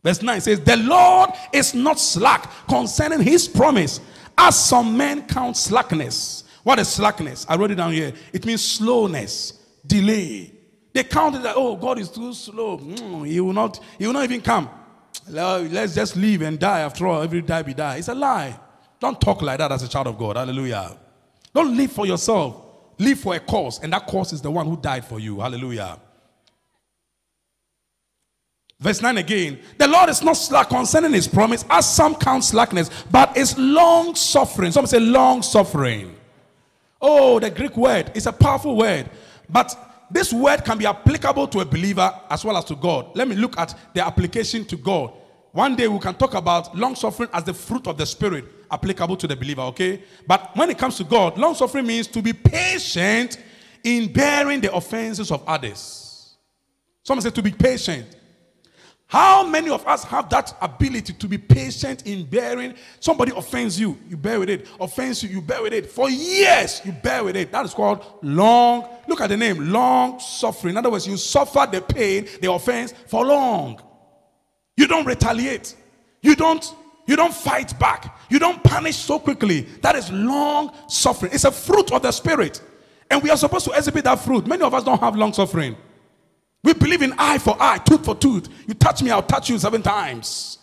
Verse 0.04 0.22
9 0.22 0.40
says, 0.40 0.60
The 0.60 0.76
Lord 0.76 1.30
is 1.52 1.74
not 1.74 1.98
slack 1.98 2.48
concerning 2.68 3.20
his 3.20 3.48
promise 3.48 4.00
as 4.36 4.56
some 4.56 4.96
men 4.96 5.26
count 5.26 5.56
slackness. 5.56 6.44
What 6.62 6.78
is 6.78 6.88
slackness? 6.88 7.44
I 7.48 7.56
wrote 7.56 7.72
it 7.72 7.76
down 7.76 7.92
here. 7.92 8.12
It 8.32 8.46
means 8.46 8.64
slowness, 8.64 9.54
delay. 9.84 10.52
They 10.92 11.04
counted 11.04 11.42
that, 11.42 11.56
oh, 11.56 11.76
God 11.76 11.98
is 11.98 12.08
too 12.08 12.32
slow. 12.32 12.78
Mm, 12.78 13.26
he, 13.26 13.40
will 13.40 13.52
not, 13.52 13.80
he 13.98 14.06
will 14.06 14.14
not 14.14 14.24
even 14.24 14.40
come. 14.40 14.70
Let's 15.28 15.94
just 15.94 16.16
live 16.16 16.42
and 16.42 16.58
die. 16.58 16.80
After 16.80 17.06
all, 17.06 17.22
every 17.22 17.42
die 17.42 17.62
be 17.62 17.74
die. 17.74 17.96
It's 17.96 18.08
a 18.08 18.14
lie. 18.14 18.58
Don't 19.00 19.20
talk 19.20 19.42
like 19.42 19.58
that 19.58 19.70
as 19.72 19.82
a 19.82 19.88
child 19.88 20.06
of 20.08 20.18
God. 20.18 20.36
Hallelujah. 20.36 20.96
Don't 21.54 21.76
live 21.76 21.92
for 21.92 22.06
yourself. 22.06 22.64
Live 22.98 23.20
for 23.20 23.34
a 23.34 23.40
cause, 23.40 23.80
and 23.80 23.92
that 23.92 24.06
cause 24.06 24.32
is 24.32 24.42
the 24.42 24.50
one 24.50 24.66
who 24.66 24.76
died 24.76 25.04
for 25.04 25.20
you. 25.20 25.38
Hallelujah. 25.38 25.98
Verse 28.80 29.00
9 29.02 29.18
again. 29.18 29.58
The 29.76 29.86
Lord 29.86 30.08
is 30.08 30.22
not 30.22 30.34
slack 30.34 30.68
concerning 30.68 31.12
his 31.12 31.28
promise, 31.28 31.64
as 31.70 31.88
some 31.92 32.14
count 32.14 32.44
slackness, 32.44 32.90
but 33.10 33.36
is 33.36 33.56
long 33.58 34.14
suffering. 34.14 34.72
Some 34.72 34.86
say 34.86 34.98
long 35.00 35.42
suffering. 35.42 36.16
Oh, 37.00 37.38
the 37.38 37.50
Greek 37.50 37.76
word 37.76 38.10
is 38.14 38.26
a 38.26 38.32
powerful 38.32 38.76
word. 38.76 39.08
But 39.48 39.76
this 40.10 40.32
word 40.32 40.64
can 40.64 40.78
be 40.78 40.86
applicable 40.86 41.48
to 41.48 41.60
a 41.60 41.64
believer 41.64 42.12
as 42.30 42.44
well 42.44 42.56
as 42.56 42.64
to 42.66 42.76
God. 42.76 43.14
Let 43.14 43.28
me 43.28 43.36
look 43.36 43.58
at 43.58 43.74
the 43.94 44.04
application 44.04 44.64
to 44.66 44.76
God. 44.76 45.12
One 45.52 45.76
day 45.76 45.88
we 45.88 45.98
can 45.98 46.14
talk 46.14 46.34
about 46.34 46.76
long 46.76 46.94
suffering 46.94 47.30
as 47.32 47.44
the 47.44 47.54
fruit 47.54 47.86
of 47.86 47.96
the 47.98 48.06
Spirit 48.06 48.44
applicable 48.70 49.16
to 49.16 49.26
the 49.26 49.36
believer, 49.36 49.62
okay? 49.62 50.02
But 50.26 50.54
when 50.56 50.70
it 50.70 50.78
comes 50.78 50.96
to 50.98 51.04
God, 51.04 51.38
long 51.38 51.54
suffering 51.54 51.86
means 51.86 52.06
to 52.08 52.22
be 52.22 52.32
patient 52.32 53.38
in 53.82 54.12
bearing 54.12 54.60
the 54.60 54.72
offenses 54.74 55.30
of 55.30 55.42
others. 55.46 56.36
Someone 57.02 57.22
say 57.22 57.30
to 57.30 57.42
be 57.42 57.52
patient. 57.52 58.17
How 59.08 59.42
many 59.42 59.70
of 59.70 59.86
us 59.86 60.04
have 60.04 60.28
that 60.28 60.54
ability 60.60 61.14
to 61.14 61.26
be 61.26 61.38
patient 61.38 62.06
in 62.06 62.26
bearing? 62.26 62.74
Somebody 63.00 63.32
offends 63.34 63.80
you, 63.80 63.98
you 64.06 64.18
bear 64.18 64.38
with 64.38 64.50
it. 64.50 64.68
Offends 64.78 65.22
you, 65.22 65.30
you 65.30 65.40
bear 65.40 65.62
with 65.62 65.72
it. 65.72 65.90
For 65.90 66.10
years, 66.10 66.82
you 66.84 66.92
bear 66.92 67.24
with 67.24 67.34
it. 67.34 67.50
That 67.50 67.64
is 67.64 67.72
called 67.72 68.04
long. 68.20 68.86
Look 69.08 69.22
at 69.22 69.28
the 69.28 69.36
name, 69.36 69.72
long 69.72 70.20
suffering. 70.20 70.74
In 70.74 70.76
other 70.76 70.90
words, 70.90 71.06
you 71.06 71.16
suffer 71.16 71.66
the 71.72 71.80
pain, 71.80 72.28
the 72.42 72.52
offense 72.52 72.92
for 73.06 73.24
long. 73.24 73.80
You 74.76 74.86
don't 74.86 75.06
retaliate. 75.06 75.74
You 76.20 76.36
don't 76.36 76.64
You 77.06 77.16
don't 77.16 77.32
fight 77.32 77.78
back. 77.78 78.18
You 78.28 78.38
don't 78.38 78.62
punish 78.62 78.96
so 78.96 79.18
quickly. 79.18 79.62
That 79.80 79.96
is 79.96 80.12
long 80.12 80.72
suffering. 80.88 81.32
It's 81.32 81.44
a 81.46 81.50
fruit 81.50 81.90
of 81.90 82.02
the 82.02 82.12
spirit. 82.12 82.60
And 83.10 83.22
we 83.22 83.30
are 83.30 83.36
supposed 83.38 83.64
to 83.64 83.70
exhibit 83.72 84.04
that 84.04 84.20
fruit. 84.20 84.46
Many 84.46 84.62
of 84.62 84.74
us 84.74 84.84
don't 84.84 85.00
have 85.00 85.16
long 85.16 85.32
suffering. 85.32 85.74
We 86.64 86.74
believe 86.74 87.02
in 87.02 87.14
eye 87.18 87.38
for 87.38 87.56
eye, 87.60 87.78
tooth 87.78 88.04
for 88.04 88.14
tooth. 88.14 88.48
You 88.66 88.74
touch 88.74 89.02
me, 89.02 89.10
I'll 89.10 89.22
touch 89.22 89.48
you 89.48 89.58
seven 89.58 89.82
times. 89.82 90.58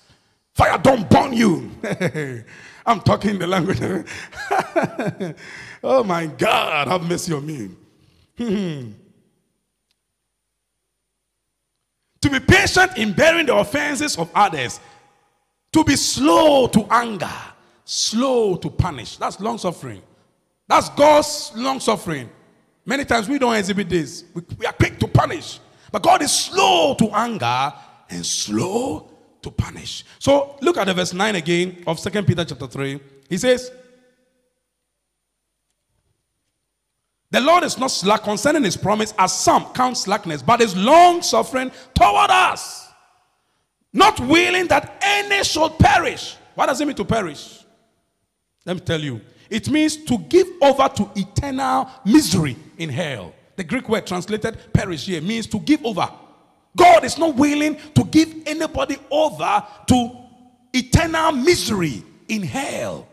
Fire 0.54 0.78
don't 0.78 1.10
burn 1.10 1.34
you. 1.34 1.72
I'm 2.86 3.02
talking 3.02 3.40
the 3.40 3.48
language. 3.48 3.80
oh 5.84 6.04
my 6.04 6.28
God, 6.28 6.88
have 6.88 7.04
mercy 7.04 7.34
on 7.34 7.46
me. 7.46 7.70
to 12.22 12.30
be 12.30 12.40
patient 12.40 12.98
in 12.98 13.14
bearing 13.14 13.46
the 13.46 13.56
offenses 13.56 14.18
of 14.18 14.30
others 14.36 14.80
to 15.76 15.84
be 15.84 15.98
slow 15.98 16.68
to 16.68 16.88
anger, 16.90 17.30
slow 17.84 18.56
to 18.56 18.70
punish. 18.70 19.18
That's 19.18 19.40
long 19.42 19.58
suffering. 19.58 20.02
That's 20.68 20.90
God's 20.90 21.52
long 21.54 21.82
suffering. 21.82 22.30
Many 22.86 23.04
times 23.04 23.28
we 23.28 23.38
don't 23.38 23.56
exhibit 23.56 23.90
this. 23.90 24.24
We, 24.34 24.42
we, 24.58 24.66
are 24.66 24.74
quick 24.74 24.98
to 25.00 25.08
punish. 25.08 25.60
But 25.96 26.04
God 26.04 26.22
is 26.24 26.32
slow 26.34 26.94
to 26.96 27.10
anger 27.12 27.74
and 28.10 28.26
slow 28.26 29.10
to 29.42 29.50
punish. 29.50 30.04
So 30.20 30.58
look 30.60 30.76
at 30.76 30.88
the 30.88 30.94
verse 30.94 31.14
9 31.14 31.36
again 31.36 31.86
of 31.88 32.02
Second 32.02 32.28
Peter 32.28 32.44
chapter 32.44 32.68
3. 32.68 33.00
He 33.30 33.38
says, 33.38 33.72
The 37.32 37.40
Lord 37.40 37.64
is 37.64 37.78
not 37.78 37.92
slack 37.92 38.24
concerning 38.24 38.66
his 38.66 38.76
promise, 38.76 39.14
as 39.18 39.40
some 39.40 39.72
count 39.72 39.98
slackness, 39.98 40.42
but 40.42 40.60
is 40.60 40.76
long 40.76 41.22
suffering 41.22 41.72
toward 41.94 42.30
us 42.30 42.90
not 43.94 44.20
willing 44.20 44.68
that 44.68 44.98
any 45.02 45.46
should 45.46 45.80
perish. 45.80 46.36
What 46.56 46.66
does 46.66 46.82
it 46.82 46.88
mean 46.88 46.98
to 46.98 47.06
perish? 47.06 47.64
Let 48.66 48.76
me 48.76 48.82
tell 48.82 49.00
you. 49.00 49.22
It 49.50 49.70
means 49.70 49.96
to 50.04 50.18
give 50.18 50.48
over 50.62 50.90
to 50.90 51.10
eternal 51.16 51.90
misery 52.04 52.58
in 52.78 52.90
hell. 52.90 53.34
The 53.56 53.63
Greek 53.63 53.88
word 53.88 54.06
translated 54.06 54.58
perish 54.74 55.06
here 55.06 55.22
means 55.22 55.48
to 55.48 55.60
give 55.60 55.86
over. 55.86 56.10
God 56.76 57.06
is 57.06 57.18
not 57.18 57.36
willing 57.36 57.78
to 57.94 58.04
give 58.06 58.34
anybody 58.46 58.98
over 59.10 59.63
to 59.88 60.12
eternal 60.74 61.32
misery 61.32 62.04
in 62.28 62.44
hell. 62.44 63.08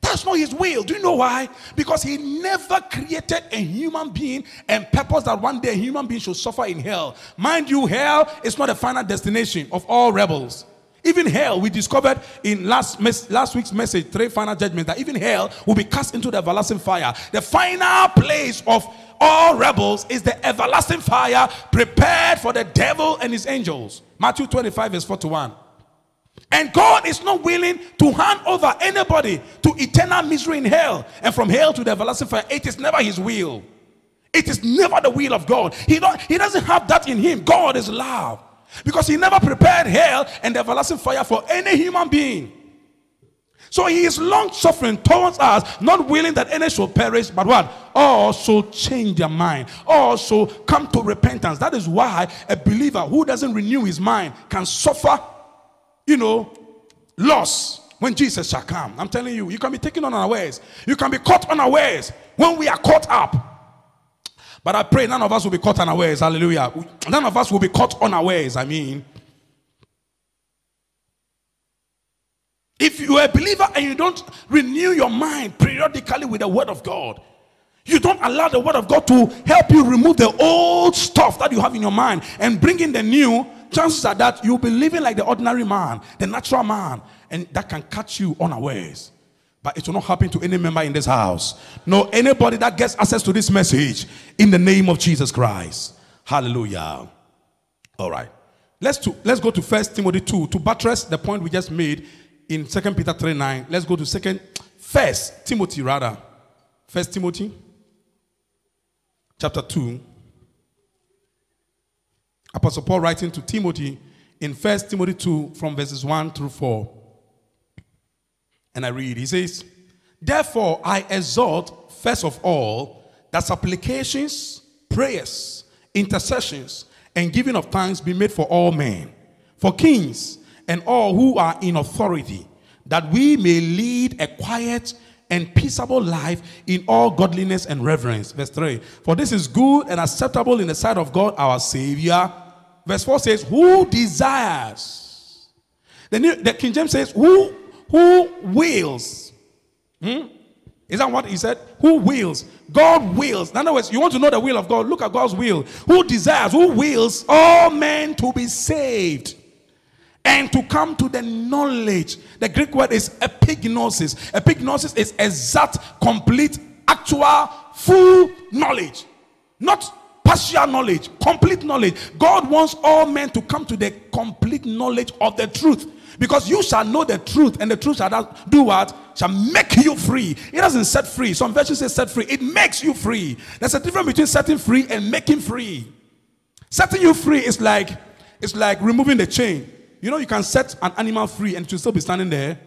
That's 0.00 0.24
not 0.24 0.38
his 0.38 0.54
will. 0.54 0.82
Do 0.82 0.94
you 0.94 1.02
know 1.02 1.16
why? 1.16 1.48
Because 1.74 2.02
he 2.02 2.18
never 2.18 2.80
created 2.90 3.42
a 3.50 3.56
human 3.56 4.10
being 4.10 4.44
and 4.68 4.90
purpose 4.92 5.24
that 5.24 5.40
one 5.40 5.60
day 5.60 5.70
a 5.70 5.74
human 5.74 6.06
being 6.06 6.20
should 6.20 6.36
suffer 6.36 6.66
in 6.66 6.78
hell. 6.78 7.16
Mind 7.36 7.70
you, 7.70 7.86
hell 7.86 8.30
is 8.44 8.58
not 8.58 8.66
the 8.66 8.74
final 8.74 9.02
destination 9.02 9.66
of 9.72 9.84
all 9.86 10.12
rebels. 10.12 10.66
Even 11.04 11.26
hell, 11.26 11.60
we 11.60 11.68
discovered 11.68 12.18
in 12.42 12.66
last, 12.66 12.98
last 13.30 13.54
week's 13.54 13.72
message, 13.72 14.10
three 14.10 14.28
final 14.28 14.56
judgments, 14.56 14.86
that 14.88 14.98
even 14.98 15.14
hell 15.14 15.50
will 15.66 15.74
be 15.74 15.84
cast 15.84 16.14
into 16.14 16.30
the 16.30 16.38
everlasting 16.38 16.78
fire. 16.78 17.12
The 17.30 17.42
final 17.42 18.08
place 18.08 18.62
of 18.66 18.86
all 19.20 19.56
rebels 19.56 20.06
is 20.08 20.22
the 20.22 20.44
everlasting 20.44 21.00
fire 21.00 21.48
prepared 21.70 22.38
for 22.38 22.52
the 22.54 22.64
devil 22.64 23.18
and 23.20 23.32
his 23.32 23.46
angels. 23.46 24.02
Matthew 24.18 24.46
25, 24.46 24.92
verse 24.92 25.04
41. 25.04 25.52
And 26.50 26.72
God 26.72 27.06
is 27.06 27.22
not 27.22 27.42
willing 27.42 27.80
to 27.98 28.10
hand 28.12 28.40
over 28.46 28.74
anybody 28.80 29.42
to 29.62 29.74
eternal 29.76 30.22
misery 30.22 30.58
in 30.58 30.64
hell 30.64 31.06
and 31.22 31.34
from 31.34 31.50
hell 31.50 31.72
to 31.74 31.84
the 31.84 31.90
everlasting 31.90 32.28
fire. 32.28 32.44
It 32.48 32.66
is 32.66 32.78
never 32.78 33.02
his 33.02 33.20
will. 33.20 33.62
It 34.32 34.48
is 34.48 34.64
never 34.64 35.00
the 35.02 35.10
will 35.10 35.34
of 35.34 35.46
God. 35.46 35.74
He, 35.74 35.98
don't, 35.98 36.20
he 36.22 36.38
doesn't 36.38 36.64
have 36.64 36.88
that 36.88 37.08
in 37.08 37.18
him. 37.18 37.44
God 37.44 37.76
is 37.76 37.88
love. 37.88 38.42
Because 38.84 39.06
he 39.06 39.16
never 39.16 39.38
prepared 39.40 39.86
hell 39.86 40.26
and 40.42 40.56
everlasting 40.56 40.98
fire 40.98 41.24
for 41.24 41.44
any 41.48 41.76
human 41.76 42.08
being. 42.08 42.52
So 43.70 43.86
he 43.86 44.04
is 44.04 44.18
long 44.18 44.52
suffering 44.52 44.98
towards 44.98 45.38
us, 45.38 45.80
not 45.80 46.08
willing 46.08 46.34
that 46.34 46.50
any 46.50 46.70
should 46.70 46.94
perish, 46.94 47.30
but 47.30 47.46
what? 47.46 47.72
Also 47.94 48.62
change 48.70 49.18
their 49.18 49.28
mind. 49.28 49.68
Also 49.86 50.46
come 50.46 50.86
to 50.88 51.02
repentance. 51.02 51.58
That 51.58 51.74
is 51.74 51.88
why 51.88 52.30
a 52.48 52.56
believer 52.56 53.00
who 53.00 53.24
doesn't 53.24 53.52
renew 53.52 53.84
his 53.84 53.98
mind 53.98 54.34
can 54.48 54.64
suffer 54.64 55.18
you 56.06 56.16
know, 56.16 56.52
loss 57.16 57.80
when 57.98 58.14
Jesus 58.14 58.48
shall 58.48 58.62
come. 58.62 58.94
I'm 58.98 59.08
telling 59.08 59.34
you, 59.34 59.50
you 59.50 59.58
can 59.58 59.72
be 59.72 59.78
taken 59.78 60.04
on 60.04 60.12
unawares. 60.14 60.60
You 60.86 60.96
can 60.96 61.10
be 61.10 61.18
caught 61.18 61.48
unawares 61.50 62.12
when 62.36 62.58
we 62.58 62.68
are 62.68 62.78
caught 62.78 63.08
up. 63.08 63.53
But 64.64 64.74
I 64.74 64.82
pray 64.82 65.06
none 65.06 65.20
of 65.20 65.30
us 65.30 65.44
will 65.44 65.50
be 65.50 65.58
caught 65.58 65.78
unawares. 65.78 66.20
Hallelujah. 66.20 66.72
None 67.08 67.24
of 67.26 67.36
us 67.36 67.52
will 67.52 67.58
be 67.58 67.68
caught 67.68 68.00
unawares. 68.00 68.56
I 68.56 68.64
mean, 68.64 69.04
if 72.80 72.98
you 72.98 73.18
are 73.18 73.26
a 73.26 73.28
believer 73.28 73.68
and 73.76 73.84
you 73.84 73.94
don't 73.94 74.22
renew 74.48 74.90
your 74.90 75.10
mind 75.10 75.58
periodically 75.58 76.24
with 76.24 76.40
the 76.40 76.48
word 76.48 76.70
of 76.70 76.82
God, 76.82 77.20
you 77.84 78.00
don't 78.00 78.18
allow 78.22 78.48
the 78.48 78.58
word 78.58 78.76
of 78.76 78.88
God 78.88 79.06
to 79.08 79.26
help 79.44 79.70
you 79.70 79.84
remove 79.84 80.16
the 80.16 80.34
old 80.40 80.96
stuff 80.96 81.38
that 81.40 81.52
you 81.52 81.60
have 81.60 81.74
in 81.74 81.82
your 81.82 81.92
mind 81.92 82.22
and 82.38 82.58
bring 82.58 82.80
in 82.80 82.92
the 82.92 83.02
new, 83.02 83.46
chances 83.70 84.02
are 84.06 84.14
that 84.14 84.42
you'll 84.42 84.56
be 84.56 84.70
living 84.70 85.02
like 85.02 85.18
the 85.18 85.24
ordinary 85.24 85.64
man, 85.64 86.00
the 86.18 86.26
natural 86.26 86.62
man, 86.62 87.02
and 87.30 87.46
that 87.52 87.68
can 87.68 87.82
catch 87.82 88.18
you 88.18 88.34
unawares. 88.40 89.12
But 89.64 89.78
it 89.78 89.86
will 89.86 89.94
not 89.94 90.04
happen 90.04 90.28
to 90.28 90.40
any 90.42 90.58
member 90.58 90.82
in 90.82 90.92
this 90.92 91.06
house. 91.06 91.58
No, 91.86 92.04
anybody 92.12 92.58
that 92.58 92.76
gets 92.76 92.94
access 92.98 93.22
to 93.22 93.32
this 93.32 93.50
message 93.50 94.06
in 94.36 94.50
the 94.50 94.58
name 94.58 94.90
of 94.90 94.98
Jesus 94.98 95.32
Christ. 95.32 95.94
Hallelujah. 96.22 97.08
All 97.98 98.10
right. 98.10 98.28
Let's, 98.78 98.98
to, 98.98 99.16
let's 99.24 99.40
go 99.40 99.50
to 99.50 99.62
First 99.62 99.96
Timothy 99.96 100.20
2 100.20 100.48
to 100.48 100.58
buttress 100.58 101.04
the 101.04 101.16
point 101.16 101.42
we 101.42 101.48
just 101.48 101.70
made 101.70 102.06
in 102.50 102.68
Second 102.68 102.94
Peter 102.94 103.14
3 103.14 103.32
9. 103.32 103.66
Let's 103.70 103.86
go 103.86 103.96
to 103.96 104.04
Second 104.04 104.38
First 104.76 105.46
Timothy 105.46 105.80
rather. 105.80 106.14
First 106.86 107.14
Timothy 107.14 107.50
chapter 109.40 109.62
2 109.62 109.98
Apostle 112.52 112.82
Paul 112.82 113.00
writing 113.00 113.30
to 113.30 113.40
Timothy 113.40 113.98
in 114.40 114.52
1 114.52 114.78
Timothy 114.90 115.14
2 115.14 115.54
from 115.54 115.74
verses 115.74 116.04
1 116.04 116.32
through 116.32 116.50
4. 116.50 117.03
And 118.74 118.84
I 118.84 118.88
read, 118.88 119.16
he 119.16 119.26
says, 119.26 119.64
Therefore 120.20 120.80
I 120.84 121.06
exhort, 121.10 121.92
first 121.92 122.24
of 122.24 122.38
all, 122.42 123.12
that 123.30 123.44
supplications, 123.44 124.62
prayers, 124.88 125.64
intercessions, 125.92 126.86
and 127.14 127.32
giving 127.32 127.56
of 127.56 127.66
thanks 127.66 128.00
be 128.00 128.12
made 128.12 128.32
for 128.32 128.46
all 128.46 128.72
men, 128.72 129.12
for 129.56 129.72
kings, 129.72 130.38
and 130.66 130.82
all 130.86 131.14
who 131.14 131.36
are 131.36 131.58
in 131.62 131.76
authority, 131.76 132.46
that 132.86 133.10
we 133.12 133.36
may 133.36 133.60
lead 133.60 134.20
a 134.20 134.26
quiet 134.26 134.94
and 135.30 135.54
peaceable 135.54 136.02
life 136.02 136.42
in 136.66 136.84
all 136.86 137.10
godliness 137.10 137.66
and 137.66 137.84
reverence. 137.84 138.32
Verse 138.32 138.50
3 138.50 138.78
For 139.02 139.16
this 139.16 139.32
is 139.32 139.48
good 139.48 139.88
and 139.88 140.00
acceptable 140.00 140.60
in 140.60 140.68
the 140.68 140.74
sight 140.74 140.98
of 140.98 141.12
God 141.12 141.34
our 141.36 141.60
Savior 141.60 142.32
verse 142.86 143.04
4 143.04 143.18
says, 143.18 143.42
Who 143.42 143.86
desires? 143.86 145.48
The, 146.10 146.20
New, 146.20 146.36
the 146.36 146.54
King 146.54 146.72
James 146.72 146.90
says, 146.90 147.10
Who 147.12 147.54
who 147.90 148.30
wills? 148.42 149.32
Hmm? 150.02 150.26
Is 150.88 150.98
that 150.98 151.10
what 151.10 151.26
he 151.26 151.36
said? 151.36 151.58
Who 151.80 151.96
wills? 151.96 152.44
God 152.70 153.16
wills. 153.16 153.50
In 153.50 153.56
other 153.56 153.72
words, 153.72 153.90
you 153.90 154.00
want 154.00 154.12
to 154.12 154.18
know 154.18 154.30
the 154.30 154.38
will 154.38 154.58
of 154.58 154.68
God, 154.68 154.86
look 154.86 155.02
at 155.02 155.12
God's 155.12 155.34
will. 155.34 155.62
Who 155.62 156.04
desires, 156.04 156.52
who 156.52 156.72
wills 156.72 157.24
all 157.28 157.70
men 157.70 158.14
to 158.16 158.32
be 158.32 158.46
saved 158.46 159.34
and 160.24 160.50
to 160.52 160.62
come 160.64 160.96
to 160.96 161.08
the 161.08 161.22
knowledge. 161.22 162.18
The 162.38 162.48
Greek 162.48 162.74
word 162.74 162.92
is 162.92 163.10
epignosis. 163.20 164.32
Epignosis 164.32 164.96
is 164.96 165.14
exact, 165.18 165.78
complete, 166.00 166.58
actual, 166.88 167.50
full 167.74 168.30
knowledge. 168.50 169.04
Not 169.60 170.20
partial 170.24 170.66
knowledge, 170.66 171.10
complete 171.22 171.62
knowledge. 171.62 171.96
God 172.18 172.50
wants 172.50 172.74
all 172.82 173.06
men 173.06 173.30
to 173.30 173.42
come 173.42 173.66
to 173.66 173.76
the 173.76 173.90
complete 174.12 174.64
knowledge 174.64 175.12
of 175.20 175.36
the 175.36 175.46
truth. 175.46 175.90
Because 176.18 176.48
you 176.48 176.62
shall 176.62 176.84
know 176.84 177.04
the 177.04 177.18
truth, 177.18 177.60
and 177.60 177.70
the 177.70 177.76
truth 177.76 177.96
shall 177.98 178.36
do 178.48 178.64
what? 178.64 178.94
Shall 179.14 179.28
make 179.28 179.76
you 179.76 179.96
free. 179.96 180.36
It 180.52 180.56
doesn't 180.56 180.84
set 180.84 181.06
free. 181.06 181.34
Some 181.34 181.52
versions 181.52 181.78
say 181.78 181.88
set 181.88 182.10
free. 182.10 182.26
It 182.28 182.42
makes 182.42 182.82
you 182.82 182.94
free. 182.94 183.36
There's 183.60 183.74
a 183.74 183.80
difference 183.80 184.06
between 184.06 184.26
setting 184.26 184.58
free 184.58 184.86
and 184.88 185.10
making 185.10 185.40
free. 185.40 185.86
Setting 186.70 187.02
you 187.02 187.14
free 187.14 187.38
is 187.38 187.60
like 187.60 187.90
it's 188.40 188.54
like 188.54 188.80
removing 188.80 189.16
the 189.16 189.26
chain. 189.26 189.70
You 190.00 190.10
know, 190.10 190.18
you 190.18 190.26
can 190.26 190.42
set 190.42 190.76
an 190.82 190.92
animal 190.96 191.26
free 191.26 191.56
and 191.56 191.64
it 191.64 191.72
will 191.72 191.78
still 191.78 191.92
be 191.92 192.00
standing 192.00 192.28
there 192.28 192.58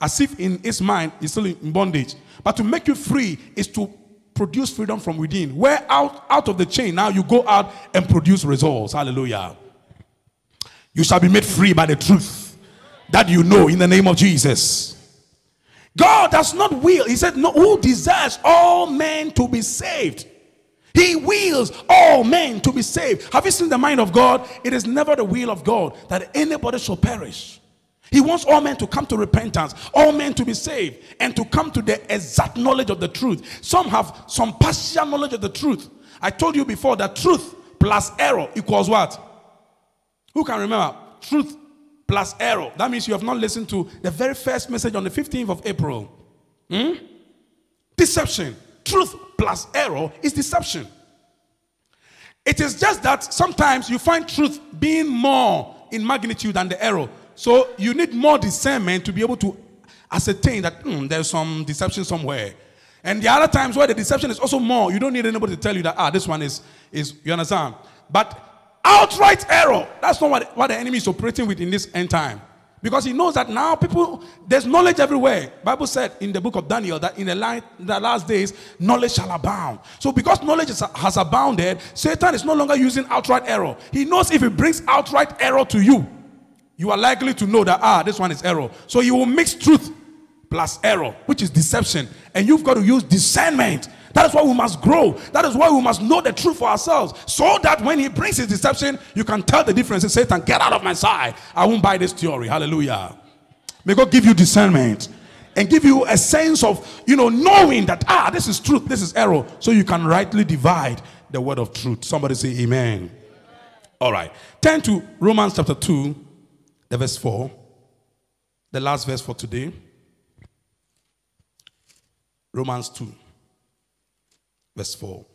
as 0.00 0.20
if 0.20 0.38
in 0.40 0.60
its 0.64 0.80
mind 0.80 1.12
it's 1.20 1.32
still 1.32 1.46
in 1.46 1.72
bondage. 1.72 2.14
But 2.42 2.56
to 2.56 2.64
make 2.64 2.88
you 2.88 2.94
free 2.94 3.38
is 3.54 3.68
to 3.68 3.92
produce 4.34 4.70
freedom 4.74 5.00
from 5.00 5.18
within. 5.18 5.54
Where 5.56 5.84
out, 5.88 6.24
out 6.30 6.48
of 6.48 6.58
the 6.58 6.66
chain, 6.66 6.94
now 6.94 7.08
you 7.08 7.22
go 7.22 7.46
out 7.46 7.72
and 7.92 8.08
produce 8.08 8.44
results. 8.44 8.92
Hallelujah. 8.92 9.56
You 10.94 11.04
shall 11.04 11.20
be 11.20 11.28
made 11.28 11.44
free 11.44 11.72
by 11.72 11.86
the 11.86 11.96
truth 11.96 12.47
that 13.10 13.28
you 13.28 13.42
know 13.42 13.68
in 13.68 13.78
the 13.78 13.88
name 13.88 14.06
of 14.06 14.16
Jesus. 14.16 14.94
God 15.96 16.30
does 16.30 16.54
not 16.54 16.72
will. 16.82 17.06
He 17.06 17.16
said, 17.16 17.36
No, 17.36 17.52
who 17.52 17.80
desires 17.80 18.38
all 18.44 18.86
men 18.86 19.32
to 19.32 19.48
be 19.48 19.62
saved? 19.62 20.26
He 20.94 21.16
wills 21.16 21.72
all 21.88 22.24
men 22.24 22.60
to 22.62 22.72
be 22.72 22.82
saved. 22.82 23.32
Have 23.32 23.44
you 23.44 23.50
seen 23.50 23.68
the 23.68 23.78
mind 23.78 24.00
of 24.00 24.12
God? 24.12 24.48
It 24.64 24.72
is 24.72 24.86
never 24.86 25.14
the 25.16 25.24
will 25.24 25.50
of 25.50 25.64
God 25.64 25.96
that 26.08 26.30
anybody 26.34 26.78
shall 26.78 26.96
perish. 26.96 27.60
He 28.10 28.20
wants 28.20 28.44
all 28.46 28.60
men 28.60 28.76
to 28.78 28.86
come 28.86 29.06
to 29.06 29.16
repentance, 29.16 29.74
all 29.92 30.12
men 30.12 30.34
to 30.34 30.44
be 30.44 30.54
saved, 30.54 30.96
and 31.20 31.36
to 31.36 31.44
come 31.44 31.70
to 31.72 31.82
the 31.82 32.00
exact 32.12 32.56
knowledge 32.56 32.90
of 32.90 33.00
the 33.00 33.08
truth. 33.08 33.64
Some 33.64 33.88
have 33.88 34.24
some 34.26 34.54
partial 34.54 35.06
knowledge 35.06 35.34
of 35.34 35.40
the 35.40 35.50
truth. 35.50 35.90
I 36.20 36.30
told 36.30 36.56
you 36.56 36.64
before 36.64 36.96
that 36.96 37.16
truth 37.16 37.54
plus 37.78 38.10
error 38.18 38.48
equals 38.56 38.88
what? 38.88 39.20
Who 40.34 40.44
can 40.44 40.60
remember? 40.60 40.96
Truth 41.20 41.56
plus 42.08 42.34
error. 42.40 42.72
That 42.76 42.90
means 42.90 43.06
you 43.06 43.14
have 43.14 43.22
not 43.22 43.36
listened 43.36 43.68
to 43.68 43.88
the 44.02 44.10
very 44.10 44.34
first 44.34 44.70
message 44.70 44.94
on 44.94 45.04
the 45.04 45.10
15th 45.10 45.50
of 45.50 45.66
April. 45.66 46.10
Hmm? 46.68 46.94
Deception. 47.96 48.56
Truth 48.84 49.14
plus 49.36 49.66
error 49.74 50.10
is 50.22 50.32
deception. 50.32 50.88
It 52.44 52.60
is 52.60 52.80
just 52.80 53.02
that 53.02 53.32
sometimes 53.32 53.90
you 53.90 53.98
find 53.98 54.26
truth 54.26 54.58
being 54.80 55.06
more 55.06 55.76
in 55.92 56.04
magnitude 56.04 56.54
than 56.54 56.68
the 56.68 56.82
error. 56.82 57.08
So 57.34 57.68
you 57.76 57.92
need 57.92 58.14
more 58.14 58.38
discernment 58.38 59.04
to 59.04 59.12
be 59.12 59.20
able 59.20 59.36
to 59.36 59.56
ascertain 60.10 60.62
that 60.62 60.82
hmm, 60.82 61.06
there's 61.06 61.28
some 61.28 61.64
deception 61.64 62.04
somewhere. 62.04 62.54
And 63.04 63.22
the 63.22 63.28
other 63.28 63.46
times 63.52 63.76
where 63.76 63.86
the 63.86 63.94
deception 63.94 64.30
is 64.30 64.38
also 64.38 64.58
more, 64.58 64.90
you 64.90 64.98
don't 64.98 65.12
need 65.12 65.26
anybody 65.26 65.54
to 65.54 65.60
tell 65.60 65.76
you 65.76 65.82
that, 65.82 65.94
ah, 65.98 66.10
this 66.10 66.26
one 66.26 66.40
is, 66.40 66.62
is 66.90 67.14
you 67.22 67.32
understand? 67.32 67.74
But 68.10 68.47
outright 68.88 69.44
error, 69.50 69.86
that's 70.00 70.20
not 70.20 70.30
what, 70.30 70.56
what 70.56 70.68
the 70.68 70.76
enemy 70.76 70.96
is 70.96 71.06
operating 71.06 71.46
with 71.46 71.60
in 71.60 71.70
this 71.70 71.88
end 71.94 72.10
time. 72.10 72.40
Because 72.80 73.04
he 73.04 73.12
knows 73.12 73.34
that 73.34 73.50
now 73.50 73.74
people, 73.74 74.22
there's 74.46 74.64
knowledge 74.64 75.00
everywhere. 75.00 75.52
Bible 75.64 75.86
said 75.86 76.12
in 76.20 76.32
the 76.32 76.40
book 76.40 76.54
of 76.54 76.68
Daniel 76.68 76.98
that 77.00 77.18
in 77.18 77.26
the, 77.26 77.34
light, 77.34 77.64
the 77.80 77.98
last 77.98 78.28
days, 78.28 78.52
knowledge 78.78 79.12
shall 79.12 79.30
abound. 79.32 79.80
So 79.98 80.12
because 80.12 80.42
knowledge 80.42 80.70
is, 80.70 80.80
has 80.94 81.16
abounded, 81.16 81.80
Satan 81.94 82.34
is 82.34 82.44
no 82.44 82.54
longer 82.54 82.76
using 82.76 83.04
outright 83.08 83.42
error. 83.46 83.76
He 83.92 84.04
knows 84.04 84.30
if 84.30 84.42
he 84.42 84.48
brings 84.48 84.82
outright 84.86 85.34
error 85.40 85.64
to 85.66 85.82
you, 85.82 86.06
you 86.76 86.92
are 86.92 86.96
likely 86.96 87.34
to 87.34 87.46
know 87.46 87.64
that, 87.64 87.80
ah, 87.82 88.04
this 88.04 88.20
one 88.20 88.30
is 88.30 88.42
error. 88.44 88.70
So 88.86 89.00
he 89.00 89.10
will 89.10 89.26
mix 89.26 89.54
truth 89.54 89.92
plus 90.48 90.78
error, 90.84 91.14
which 91.26 91.42
is 91.42 91.50
deception. 91.50 92.08
And 92.32 92.46
you've 92.46 92.62
got 92.62 92.74
to 92.74 92.82
use 92.82 93.02
discernment 93.02 93.88
that 94.14 94.26
is 94.26 94.34
why 94.34 94.42
we 94.42 94.54
must 94.54 94.80
grow. 94.80 95.12
That 95.32 95.44
is 95.44 95.54
why 95.54 95.70
we 95.70 95.80
must 95.80 96.00
know 96.00 96.20
the 96.20 96.32
truth 96.32 96.58
for 96.58 96.68
ourselves. 96.68 97.14
So 97.32 97.58
that 97.62 97.82
when 97.82 97.98
he 97.98 98.08
brings 98.08 98.36
his 98.36 98.46
deception, 98.46 98.98
you 99.14 99.24
can 99.24 99.42
tell 99.42 99.64
the 99.64 99.72
difference 99.72 100.02
and 100.02 100.12
Satan, 100.12 100.40
get 100.42 100.60
out 100.60 100.72
of 100.72 100.82
my 100.82 100.94
side. 100.94 101.34
I 101.54 101.66
won't 101.66 101.82
buy 101.82 101.98
this 101.98 102.12
theory. 102.12 102.48
Hallelujah. 102.48 103.16
May 103.84 103.94
God 103.94 104.10
give 104.10 104.24
you 104.24 104.34
discernment 104.34 105.08
and 105.56 105.68
give 105.68 105.84
you 105.84 106.04
a 106.06 106.16
sense 106.16 106.62
of, 106.62 107.02
you 107.06 107.16
know, 107.16 107.28
knowing 107.28 107.86
that, 107.86 108.04
ah, 108.08 108.30
this 108.32 108.46
is 108.46 108.60
truth, 108.60 108.86
this 108.86 109.02
is 109.02 109.14
error. 109.14 109.46
So 109.60 109.70
you 109.70 109.84
can 109.84 110.06
rightly 110.06 110.44
divide 110.44 111.02
the 111.30 111.40
word 111.40 111.58
of 111.58 111.72
truth. 111.72 112.04
Somebody 112.04 112.34
say 112.34 112.58
amen. 112.60 113.10
All 114.00 114.12
right. 114.12 114.32
Turn 114.60 114.80
to 114.82 115.06
Romans 115.18 115.54
chapter 115.56 115.74
2, 115.74 116.14
the 116.88 116.96
verse 116.96 117.16
4. 117.16 117.50
The 118.70 118.80
last 118.80 119.06
verse 119.06 119.20
for 119.20 119.34
today. 119.34 119.72
Romans 122.52 122.88
2 122.90 123.12
verse 124.78 124.94
4. 124.94 125.26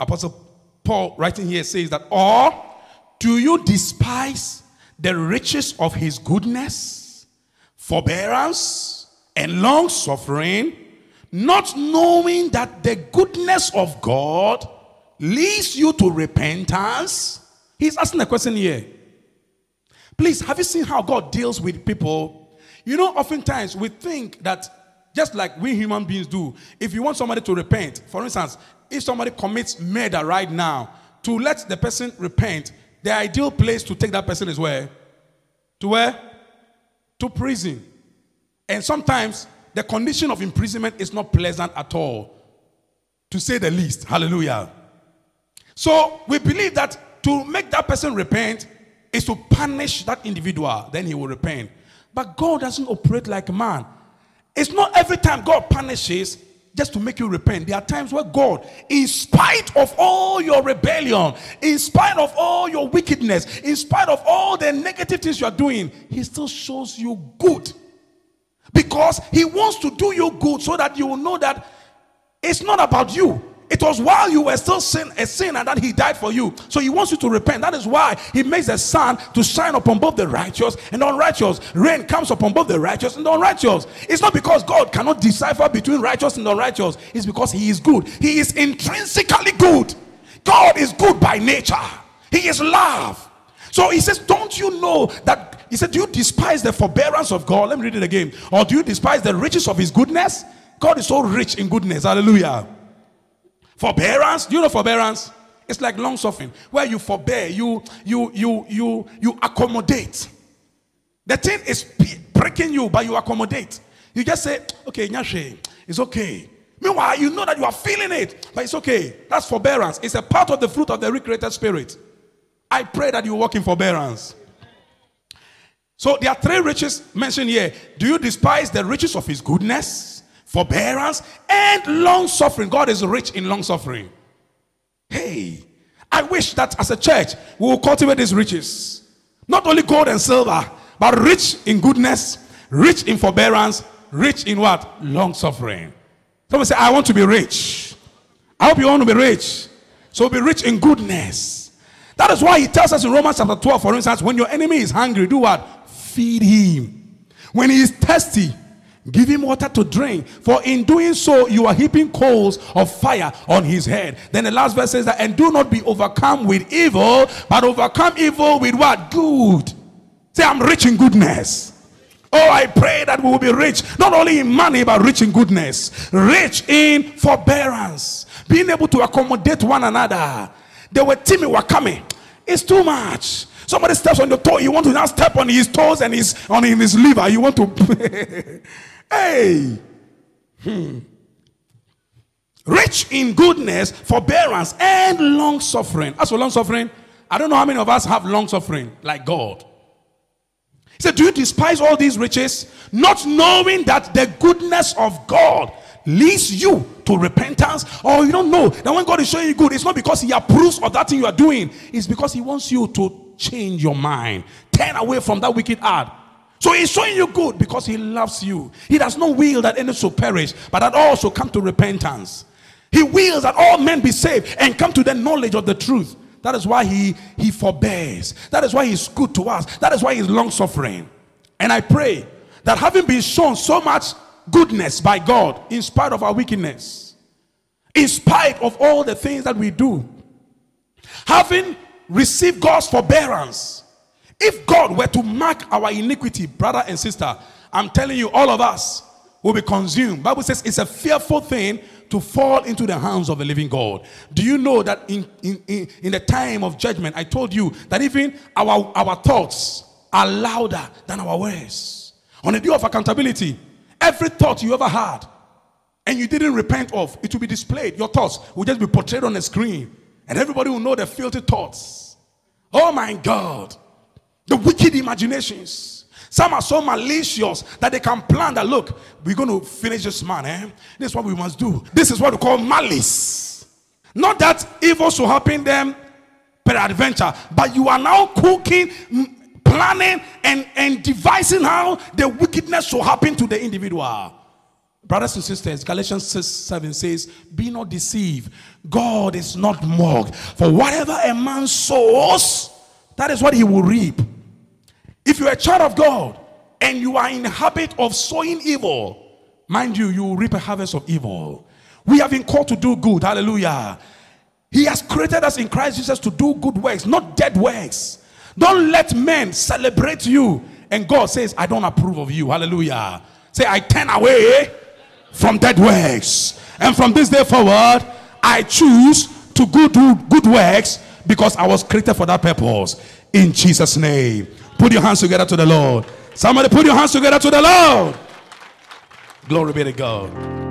Apostle 0.00 0.40
Paul, 0.82 1.14
writing 1.18 1.46
here, 1.46 1.64
says 1.64 1.90
that, 1.90 2.06
Or 2.10 2.52
do 3.18 3.38
you 3.38 3.62
despise 3.64 4.62
the 4.98 5.16
riches 5.16 5.74
of 5.78 5.94
his 5.94 6.18
goodness, 6.18 7.26
forbearance, 7.76 9.06
and 9.36 9.60
long 9.60 9.88
suffering, 9.88 10.76
not 11.32 11.76
knowing 11.76 12.50
that 12.50 12.82
the 12.82 12.96
goodness 12.96 13.70
of 13.74 14.00
God 14.00 14.68
leads 15.18 15.76
you 15.76 15.92
to 15.94 16.10
repentance? 16.10 17.40
He's 17.78 17.96
asking 17.96 18.20
a 18.20 18.26
question 18.26 18.56
here. 18.56 18.86
Please, 20.16 20.40
have 20.42 20.58
you 20.58 20.64
seen 20.64 20.84
how 20.84 21.02
God 21.02 21.32
deals 21.32 21.60
with 21.60 21.84
people? 21.84 22.58
You 22.84 22.96
know, 22.96 23.08
oftentimes 23.16 23.74
we 23.74 23.88
think 23.88 24.42
that 24.42 24.83
just 25.14 25.34
like 25.34 25.56
we 25.60 25.74
human 25.74 26.04
beings 26.04 26.26
do. 26.26 26.54
If 26.80 26.92
you 26.92 27.02
want 27.02 27.16
somebody 27.16 27.40
to 27.42 27.54
repent, 27.54 28.02
for 28.08 28.24
instance, 28.24 28.58
if 28.90 29.02
somebody 29.02 29.30
commits 29.30 29.80
murder 29.80 30.24
right 30.24 30.50
now, 30.50 30.90
to 31.22 31.38
let 31.38 31.68
the 31.68 31.76
person 31.76 32.12
repent, 32.18 32.72
the 33.02 33.12
ideal 33.12 33.50
place 33.50 33.82
to 33.84 33.94
take 33.94 34.10
that 34.12 34.26
person 34.26 34.48
is 34.48 34.58
where? 34.58 34.88
To 35.80 35.88
where? 35.88 36.20
To 37.20 37.28
prison. 37.30 37.84
And 38.68 38.82
sometimes 38.82 39.46
the 39.72 39.82
condition 39.82 40.30
of 40.30 40.42
imprisonment 40.42 40.96
is 41.00 41.12
not 41.12 41.32
pleasant 41.32 41.72
at 41.76 41.94
all, 41.94 42.34
to 43.30 43.40
say 43.40 43.58
the 43.58 43.70
least. 43.70 44.04
Hallelujah. 44.04 44.70
So 45.74 46.20
we 46.28 46.38
believe 46.38 46.74
that 46.74 47.22
to 47.22 47.44
make 47.44 47.70
that 47.70 47.88
person 47.88 48.14
repent 48.14 48.68
is 49.12 49.24
to 49.24 49.36
punish 49.36 50.04
that 50.04 50.24
individual, 50.26 50.88
then 50.92 51.06
he 51.06 51.14
will 51.14 51.28
repent. 51.28 51.70
But 52.12 52.36
God 52.36 52.60
doesn't 52.60 52.86
operate 52.86 53.26
like 53.26 53.52
man. 53.52 53.86
It's 54.56 54.72
not 54.72 54.96
every 54.96 55.16
time 55.16 55.44
God 55.44 55.68
punishes 55.68 56.38
just 56.76 56.92
to 56.92 57.00
make 57.00 57.18
you 57.18 57.28
repent. 57.28 57.66
There 57.66 57.76
are 57.76 57.84
times 57.84 58.12
where 58.12 58.24
God, 58.24 58.68
in 58.88 59.06
spite 59.06 59.76
of 59.76 59.94
all 59.96 60.40
your 60.40 60.62
rebellion, 60.62 61.34
in 61.62 61.78
spite 61.78 62.18
of 62.18 62.32
all 62.36 62.68
your 62.68 62.88
wickedness, 62.88 63.60
in 63.60 63.76
spite 63.76 64.08
of 64.08 64.22
all 64.26 64.56
the 64.56 64.72
negative 64.72 65.20
things 65.20 65.40
you 65.40 65.46
are 65.46 65.52
doing, 65.52 65.90
He 66.10 66.22
still 66.24 66.48
shows 66.48 66.98
you 66.98 67.32
good. 67.38 67.72
Because 68.72 69.20
He 69.32 69.44
wants 69.44 69.78
to 69.80 69.90
do 69.90 70.14
you 70.14 70.32
good 70.32 70.62
so 70.62 70.76
that 70.76 70.96
you 70.96 71.06
will 71.06 71.16
know 71.16 71.38
that 71.38 71.66
it's 72.42 72.62
not 72.62 72.80
about 72.82 73.14
you. 73.14 73.53
It 73.70 73.82
was 73.82 74.00
while 74.00 74.30
you 74.30 74.42
were 74.42 74.56
still 74.56 74.80
sin, 74.80 75.10
a 75.16 75.26
sinner 75.26 75.64
that 75.64 75.78
he 75.78 75.92
died 75.92 76.16
for 76.16 76.32
you. 76.32 76.54
So 76.68 76.80
he 76.80 76.90
wants 76.90 77.12
you 77.12 77.18
to 77.18 77.30
repent. 77.30 77.62
That 77.62 77.74
is 77.74 77.86
why 77.86 78.16
he 78.32 78.42
makes 78.42 78.66
the 78.66 78.76
sun 78.76 79.18
to 79.32 79.42
shine 79.42 79.74
upon 79.74 79.98
both 79.98 80.16
the 80.16 80.28
righteous 80.28 80.76
and 80.92 81.00
the 81.00 81.08
unrighteous. 81.08 81.60
Rain 81.74 82.04
comes 82.04 82.30
upon 82.30 82.52
both 82.52 82.68
the 82.68 82.78
righteous 82.78 83.16
and 83.16 83.24
the 83.24 83.32
unrighteous. 83.32 83.86
It's 84.08 84.20
not 84.20 84.34
because 84.34 84.62
God 84.64 84.92
cannot 84.92 85.20
decipher 85.20 85.68
between 85.68 86.00
righteous 86.00 86.36
and 86.36 86.46
unrighteous. 86.46 86.98
It's 87.14 87.26
because 87.26 87.52
he 87.52 87.70
is 87.70 87.80
good. 87.80 88.06
He 88.06 88.38
is 88.38 88.52
intrinsically 88.52 89.52
good. 89.52 89.94
God 90.44 90.76
is 90.76 90.92
good 90.92 91.18
by 91.18 91.38
nature. 91.38 91.74
He 92.30 92.48
is 92.48 92.60
love. 92.60 93.30
So 93.70 93.90
he 93.90 94.00
says, 94.00 94.18
Don't 94.18 94.56
you 94.58 94.80
know 94.80 95.06
that? 95.24 95.66
He 95.70 95.76
said, 95.76 95.90
Do 95.90 96.00
you 96.00 96.06
despise 96.06 96.62
the 96.62 96.72
forbearance 96.72 97.32
of 97.32 97.46
God? 97.46 97.70
Let 97.70 97.78
me 97.78 97.86
read 97.86 97.96
it 97.96 98.02
again. 98.02 98.32
Or 98.52 98.64
do 98.64 98.76
you 98.76 98.82
despise 98.82 99.22
the 99.22 99.34
riches 99.34 99.66
of 99.66 99.78
his 99.78 99.90
goodness? 99.90 100.44
God 100.78 100.98
is 100.98 101.06
so 101.06 101.22
rich 101.22 101.56
in 101.56 101.68
goodness. 101.68 102.04
Hallelujah. 102.04 102.68
Forbearance, 103.76 104.50
you 104.50 104.60
know 104.60 104.68
forbearance? 104.68 105.30
It's 105.66 105.80
like 105.80 105.96
long 105.98 106.16
suffering, 106.16 106.52
where 106.70 106.84
you 106.84 106.98
forbear, 106.98 107.48
you 107.48 107.82
you 108.04 108.30
you 108.34 108.66
you 108.68 109.06
you 109.20 109.38
accommodate. 109.42 110.28
The 111.26 111.36
thing 111.36 111.60
is 111.66 111.84
breaking 112.32 112.72
you, 112.74 112.90
but 112.90 113.04
you 113.04 113.16
accommodate. 113.16 113.80
You 114.12 114.24
just 114.24 114.42
say, 114.44 114.60
okay, 114.86 115.08
nyashe, 115.08 115.56
it's 115.88 115.98
okay. 115.98 116.50
Meanwhile, 116.80 117.18
you 117.18 117.30
know 117.30 117.46
that 117.46 117.56
you 117.56 117.64
are 117.64 117.72
feeling 117.72 118.12
it, 118.12 118.50
but 118.54 118.64
it's 118.64 118.74
okay. 118.74 119.16
That's 119.30 119.48
forbearance. 119.48 120.00
It's 120.02 120.14
a 120.14 120.22
part 120.22 120.50
of 120.50 120.60
the 120.60 120.68
fruit 120.68 120.90
of 120.90 121.00
the 121.00 121.10
recreated 121.10 121.52
spirit. 121.52 121.96
I 122.70 122.84
pray 122.84 123.10
that 123.10 123.24
you 123.24 123.34
walk 123.34 123.54
in 123.54 123.62
forbearance. 123.62 124.34
So 125.96 126.18
there 126.20 126.30
are 126.30 126.36
three 126.36 126.58
riches 126.58 127.02
mentioned 127.14 127.48
here. 127.48 127.72
Do 127.98 128.06
you 128.06 128.18
despise 128.18 128.70
the 128.70 128.84
riches 128.84 129.16
of 129.16 129.26
his 129.26 129.40
goodness? 129.40 130.13
Forbearance, 130.54 131.22
and 131.48 132.02
long 132.04 132.28
suffering. 132.28 132.68
God 132.68 132.88
is 132.88 133.04
rich 133.04 133.32
in 133.32 133.48
long 133.48 133.62
suffering. 133.64 134.08
Hey, 135.10 135.64
I 136.10 136.22
wish 136.22 136.54
that 136.54 136.78
as 136.78 136.90
a 136.92 136.96
church 136.96 137.34
we 137.58 137.66
will 137.66 137.78
cultivate 137.78 138.18
these 138.18 138.32
riches. 138.32 139.02
Not 139.48 139.66
only 139.66 139.82
gold 139.82 140.08
and 140.08 140.20
silver, 140.20 140.64
but 140.98 141.18
rich 141.18 141.56
in 141.66 141.80
goodness, 141.80 142.38
rich 142.70 143.02
in 143.02 143.18
forbearance, 143.18 143.82
rich 144.12 144.44
in 144.44 144.60
what? 144.60 145.04
Long 145.04 145.34
suffering. 145.34 145.92
Someone 146.48 146.66
say, 146.66 146.76
I 146.78 146.90
want 146.90 147.06
to 147.06 147.14
be 147.14 147.26
rich. 147.26 147.96
I 148.60 148.68
hope 148.68 148.78
you 148.78 148.86
want 148.86 149.02
to 149.02 149.12
be 149.12 149.20
rich. 149.20 149.66
So 150.12 150.28
be 150.28 150.40
rich 150.40 150.62
in 150.62 150.78
goodness. 150.78 151.72
That 152.16 152.30
is 152.30 152.42
why 152.42 152.60
he 152.60 152.68
tells 152.68 152.92
us 152.92 153.04
in 153.04 153.10
Romans 153.10 153.38
chapter 153.38 153.56
12, 153.56 153.82
for 153.82 153.94
instance, 153.96 154.22
when 154.22 154.36
your 154.36 154.48
enemy 154.48 154.76
is 154.76 154.92
hungry, 154.92 155.26
do 155.26 155.38
what? 155.38 155.88
Feed 155.88 156.42
him. 156.42 157.26
When 157.52 157.70
he 157.70 157.80
is 157.80 157.90
thirsty, 157.90 158.54
Give 159.10 159.28
him 159.28 159.42
water 159.42 159.68
to 159.68 159.84
drink, 159.84 160.26
for 160.26 160.62
in 160.64 160.84
doing 160.84 161.12
so, 161.12 161.46
you 161.46 161.66
are 161.66 161.74
heaping 161.74 162.10
coals 162.10 162.58
of 162.74 162.90
fire 162.90 163.30
on 163.48 163.62
his 163.62 163.84
head. 163.84 164.16
Then 164.32 164.44
the 164.44 164.50
last 164.50 164.74
verse 164.74 164.92
says 164.92 165.04
that, 165.04 165.20
and 165.20 165.36
do 165.36 165.52
not 165.52 165.70
be 165.70 165.82
overcome 165.82 166.46
with 166.46 166.72
evil, 166.72 167.28
but 167.50 167.64
overcome 167.64 168.14
evil 168.16 168.60
with 168.60 168.74
what? 168.74 169.10
Good. 169.10 169.74
Say, 170.32 170.42
I'm 170.42 170.60
rich 170.60 170.86
in 170.86 170.96
goodness. 170.96 171.72
Oh, 172.32 172.50
I 172.50 172.66
pray 172.66 173.04
that 173.04 173.22
we 173.22 173.30
will 173.30 173.38
be 173.38 173.52
rich, 173.52 173.82
not 173.98 174.12
only 174.14 174.40
in 174.40 174.48
money, 174.48 174.82
but 174.84 175.02
rich 175.02 175.22
in 175.22 175.30
goodness, 175.30 176.10
rich 176.12 176.68
in 176.68 177.12
forbearance, 177.12 178.26
being 178.48 178.70
able 178.70 178.88
to 178.88 179.00
accommodate 179.00 179.62
one 179.62 179.84
another. 179.84 180.50
They 180.90 181.02
were 181.02 181.14
timid, 181.14 181.50
were 181.50 181.62
coming. 181.62 182.02
It's 182.46 182.62
too 182.62 182.82
much. 182.82 183.46
Somebody 183.66 183.94
steps 183.94 184.18
on 184.18 184.28
your 184.28 184.38
toe, 184.38 184.58
you 184.58 184.72
want 184.72 184.86
to 184.86 184.92
now 184.92 185.06
step 185.06 185.36
on 185.36 185.48
his 185.48 185.68
toes 185.68 186.00
and 186.00 186.12
his 186.12 186.34
on 186.50 186.62
his 186.64 186.98
liver. 186.98 187.28
You 187.28 187.40
want 187.40 187.56
to 187.56 188.60
Hey! 189.10 189.78
Hmm. 190.62 190.98
Rich 192.66 193.08
in 193.10 193.34
goodness, 193.34 193.90
forbearance, 193.90 194.74
and 194.80 195.36
long 195.36 195.60
suffering. 195.60 196.14
As 196.18 196.30
for 196.30 196.38
long 196.38 196.50
suffering, 196.50 196.90
I 197.30 197.38
don't 197.38 197.50
know 197.50 197.56
how 197.56 197.64
many 197.64 197.78
of 197.78 197.88
us 197.88 198.04
have 198.06 198.24
long 198.24 198.48
suffering 198.48 198.96
like 199.02 199.26
God. 199.26 199.64
He 200.96 201.02
said, 201.02 201.14
Do 201.16 201.24
you 201.24 201.32
despise 201.32 201.80
all 201.80 201.96
these 201.96 202.16
riches, 202.16 202.72
not 202.92 203.26
knowing 203.26 203.84
that 203.84 204.14
the 204.14 204.32
goodness 204.38 204.94
of 204.96 205.26
God 205.26 205.72
leads 206.06 206.62
you 206.62 206.88
to 207.04 207.18
repentance? 207.18 207.84
Or 208.02 208.24
you 208.24 208.32
don't 208.32 208.50
know 208.50 208.68
that 208.68 208.94
when 208.94 209.04
God 209.04 209.20
is 209.20 209.28
showing 209.28 209.48
you 209.48 209.54
good, 209.54 209.72
it's 209.72 209.84
not 209.84 209.94
because 209.94 210.22
He 210.22 210.32
approves 210.32 210.78
of 210.80 210.92
that 210.94 211.08
thing 211.08 211.18
you 211.18 211.26
are 211.26 211.32
doing, 211.32 211.70
it's 211.92 212.06
because 212.06 212.32
He 212.32 212.40
wants 212.40 212.72
you 212.72 212.86
to 212.88 213.34
change 213.36 213.82
your 213.82 213.96
mind, 213.96 214.44
turn 214.70 214.96
away 214.96 215.20
from 215.20 215.40
that 215.40 215.54
wicked 215.54 215.78
art. 215.82 216.10
So 216.64 216.72
he's 216.72 216.90
showing 216.90 217.14
you 217.14 217.26
good 217.26 217.58
because 217.58 217.84
he 217.84 217.98
loves 217.98 218.42
you. 218.42 218.72
He 218.88 218.96
does 218.96 219.18
not 219.18 219.36
will 219.36 219.60
that 219.60 219.76
any 219.76 219.92
should 219.92 220.16
perish, 220.16 220.54
but 220.70 220.78
that 220.80 220.94
all 220.94 221.14
should 221.14 221.34
come 221.34 221.50
to 221.50 221.60
repentance. 221.60 222.46
He 222.90 223.02
wills 223.02 223.42
that 223.42 223.54
all 223.54 223.76
men 223.76 224.00
be 224.00 224.10
saved 224.10 224.56
and 224.58 224.78
come 224.78 224.90
to 224.94 225.04
the 225.04 225.12
knowledge 225.12 225.54
of 225.54 225.66
the 225.66 225.74
truth. 225.74 226.16
That 226.40 226.54
is 226.54 226.66
why 226.66 226.86
he, 226.86 227.16
he 227.36 227.50
forbears. 227.50 228.32
That 228.48 228.64
is 228.64 228.72
why 228.72 228.86
he's 228.86 229.08
good 229.08 229.34
to 229.34 229.50
us. 229.50 229.76
That 229.76 229.92
is 229.92 230.02
why 230.02 230.14
he's 230.14 230.26
long 230.26 230.50
suffering. 230.50 231.06
And 231.60 231.70
I 231.70 231.82
pray 231.82 232.26
that 232.62 232.78
having 232.78 233.04
been 233.04 233.20
shown 233.20 233.56
so 233.56 233.82
much 233.82 234.14
goodness 234.50 235.02
by 235.02 235.18
God 235.18 235.60
in 235.70 235.82
spite 235.82 236.14
of 236.14 236.22
our 236.22 236.32
wickedness, 236.32 237.16
in 237.94 238.08
spite 238.08 238.58
of 238.62 238.78
all 238.80 239.04
the 239.04 239.14
things 239.14 239.44
that 239.44 239.54
we 239.54 239.70
do, 239.70 240.02
having 241.26 241.76
received 242.08 242.58
God's 242.58 242.88
forbearance, 242.88 243.83
if 244.44 244.66
God 244.66 244.96
were 244.96 245.06
to 245.06 245.22
mark 245.22 245.64
our 245.72 245.90
iniquity, 245.90 246.46
brother 246.46 246.84
and 246.86 246.98
sister, 246.98 247.36
I'm 247.72 247.90
telling 247.90 248.18
you, 248.18 248.30
all 248.30 248.50
of 248.50 248.60
us 248.60 249.02
will 249.42 249.52
be 249.54 249.62
consumed. 249.62 250.22
Bible 250.22 250.42
says 250.42 250.62
it's 250.64 250.78
a 250.78 250.86
fearful 250.86 251.40
thing 251.40 251.80
to 252.10 252.20
fall 252.20 252.62
into 252.64 252.86
the 252.86 252.98
hands 252.98 253.28
of 253.28 253.38
the 253.38 253.44
living 253.44 253.68
God. 253.68 254.06
Do 254.32 254.42
you 254.42 254.58
know 254.58 254.82
that 254.82 255.04
in, 255.08 255.26
in, 255.42 255.62
in, 255.66 255.88
in 256.02 256.12
the 256.12 256.20
time 256.20 256.62
of 256.62 256.78
judgment, 256.78 257.16
I 257.16 257.24
told 257.24 257.54
you 257.54 257.70
that 257.88 258.02
even 258.02 258.38
our, 258.56 258.92
our 258.94 259.16
thoughts 259.16 259.84
are 260.12 260.26
louder 260.26 260.88
than 261.06 261.20
our 261.20 261.38
words. 261.38 262.12
On 262.44 262.52
the 262.52 262.60
day 262.60 262.72
of 262.72 262.84
accountability, 262.84 263.58
every 264.00 264.28
thought 264.28 264.62
you 264.62 264.74
ever 264.74 264.88
had 264.88 265.26
and 266.06 266.18
you 266.18 266.26
didn't 266.26 266.54
repent 266.54 266.92
of, 266.92 267.16
it 267.22 267.32
will 267.32 267.40
be 267.40 267.46
displayed. 267.46 267.98
Your 267.98 268.08
thoughts 268.08 268.38
will 268.54 268.64
just 268.64 268.78
be 268.78 268.86
portrayed 268.86 269.24
on 269.24 269.32
the 269.32 269.42
screen, 269.42 269.96
and 270.28 270.38
everybody 270.38 270.68
will 270.70 270.78
know 270.78 270.94
the 270.94 271.06
filthy 271.06 271.40
thoughts. 271.40 272.16
Oh 272.72 272.92
my 272.92 273.14
God, 273.14 273.74
the 274.46 274.56
wicked 274.56 274.94
imaginations. 274.94 276.04
Some 276.30 276.52
are 276.52 276.62
so 276.62 276.80
malicious 276.80 277.62
that 277.78 277.92
they 277.92 278.00
can 278.00 278.20
plan 278.22 278.54
that 278.54 278.66
look, 278.66 278.98
we're 279.24 279.36
going 279.36 279.48
to 279.48 279.64
finish 279.64 280.02
this 280.02 280.22
man. 280.22 280.44
Eh? 280.46 280.68
This 280.98 281.12
is 281.12 281.14
what 281.14 281.24
we 281.24 281.34
must 281.34 281.58
do. 281.58 281.84
This 281.92 282.10
is 282.10 282.20
what 282.20 282.32
we 282.32 282.38
call 282.38 282.58
malice. 282.58 283.66
Not 284.14 284.38
that 284.40 284.66
evil 284.82 285.10
should 285.10 285.26
happen 285.26 285.62
them 285.62 285.94
per 286.64 286.76
adventure, 286.76 287.32
but 287.54 287.74
you 287.76 287.88
are 287.88 287.98
now 287.98 288.26
cooking, 288.26 288.90
planning, 289.64 290.20
and, 290.42 290.66
and 290.74 291.02
devising 291.02 291.62
how 291.62 291.96
the 292.14 292.28
wickedness 292.28 292.88
should 292.88 293.02
happen 293.02 293.36
to 293.36 293.46
the 293.46 293.62
individual. 293.62 294.32
Brothers 295.04 295.36
and 295.36 295.44
sisters, 295.44 295.84
Galatians 295.84 296.26
6 296.26 296.46
7 296.46 296.94
says, 296.94 297.26
Be 297.54 297.70
not 297.70 297.90
deceived. 297.90 298.52
God 298.88 299.36
is 299.36 299.54
not 299.54 299.86
mocked. 299.86 300.34
For 300.34 300.68
whatever 300.72 301.16
a 301.24 301.34
man 301.34 301.66
sows, 301.66 302.70
that 303.16 303.30
is 303.30 303.42
what 303.42 303.54
he 303.54 303.62
will 303.62 303.82
reap. 303.82 304.20
If 305.24 305.38
you're 305.38 305.50
a 305.50 305.56
child 305.56 305.82
of 305.82 305.96
God 305.96 306.38
and 306.80 306.98
you 306.98 307.16
are 307.16 307.30
in 307.30 307.42
the 307.42 307.48
habit 307.48 307.94
of 307.98 308.14
sowing 308.14 308.60
evil, 308.62 309.24
mind 309.68 309.96
you, 309.96 310.08
you 310.08 310.36
reap 310.36 310.54
a 310.54 310.58
harvest 310.58 310.94
of 310.94 311.08
evil. 311.08 311.66
We 312.06 312.18
have 312.18 312.30
been 312.30 312.44
called 312.44 312.68
to 312.68 312.76
do 312.76 312.96
good. 312.96 313.22
Hallelujah. 313.22 313.98
He 314.70 314.84
has 314.84 315.02
created 315.02 315.44
us 315.44 315.56
in 315.56 315.68
Christ 315.68 315.96
Jesus 315.96 316.18
to 316.18 316.30
do 316.30 316.54
good 316.54 316.76
works, 316.76 317.06
not 317.06 317.36
dead 317.36 317.56
works. 317.56 318.18
Don't 318.58 318.90
let 318.90 319.14
men 319.14 319.52
celebrate 319.52 320.26
you. 320.26 320.62
And 320.90 321.08
God 321.08 321.26
says, 321.26 321.54
I 321.56 321.66
don't 321.66 321.84
approve 321.84 322.18
of 322.18 322.30
you. 322.30 322.50
Hallelujah. 322.50 323.22
Say, 323.52 323.64
I 323.66 323.80
turn 323.80 324.10
away 324.10 324.70
from 325.32 325.58
dead 325.58 325.78
works. 325.78 326.60
And 326.78 326.94
from 326.94 327.12
this 327.12 327.28
day 327.28 327.44
forward, 327.44 328.04
I 328.42 328.62
choose 328.62 329.28
to 329.54 329.66
go 329.66 329.88
do 329.88 330.14
good 330.28 330.46
works 330.46 330.98
because 331.26 331.56
I 331.56 331.66
was 331.66 331.82
created 331.82 332.14
for 332.14 332.26
that 332.26 332.42
purpose. 332.42 333.00
In 333.32 333.52
Jesus' 333.52 333.96
name. 333.96 334.48
Put 334.84 334.92
your 334.92 335.00
hands 335.00 335.20
together 335.20 335.46
to 335.46 335.56
the 335.56 335.64
Lord. 335.64 336.04
Somebody 336.34 336.68
put 336.68 336.84
your 336.84 336.94
hands 336.94 337.10
together 337.10 337.38
to 337.38 337.50
the 337.50 337.62
Lord. 337.62 338.14
Glory 339.48 339.72
be 339.72 339.84
to 339.84 339.92
God. 339.92 340.63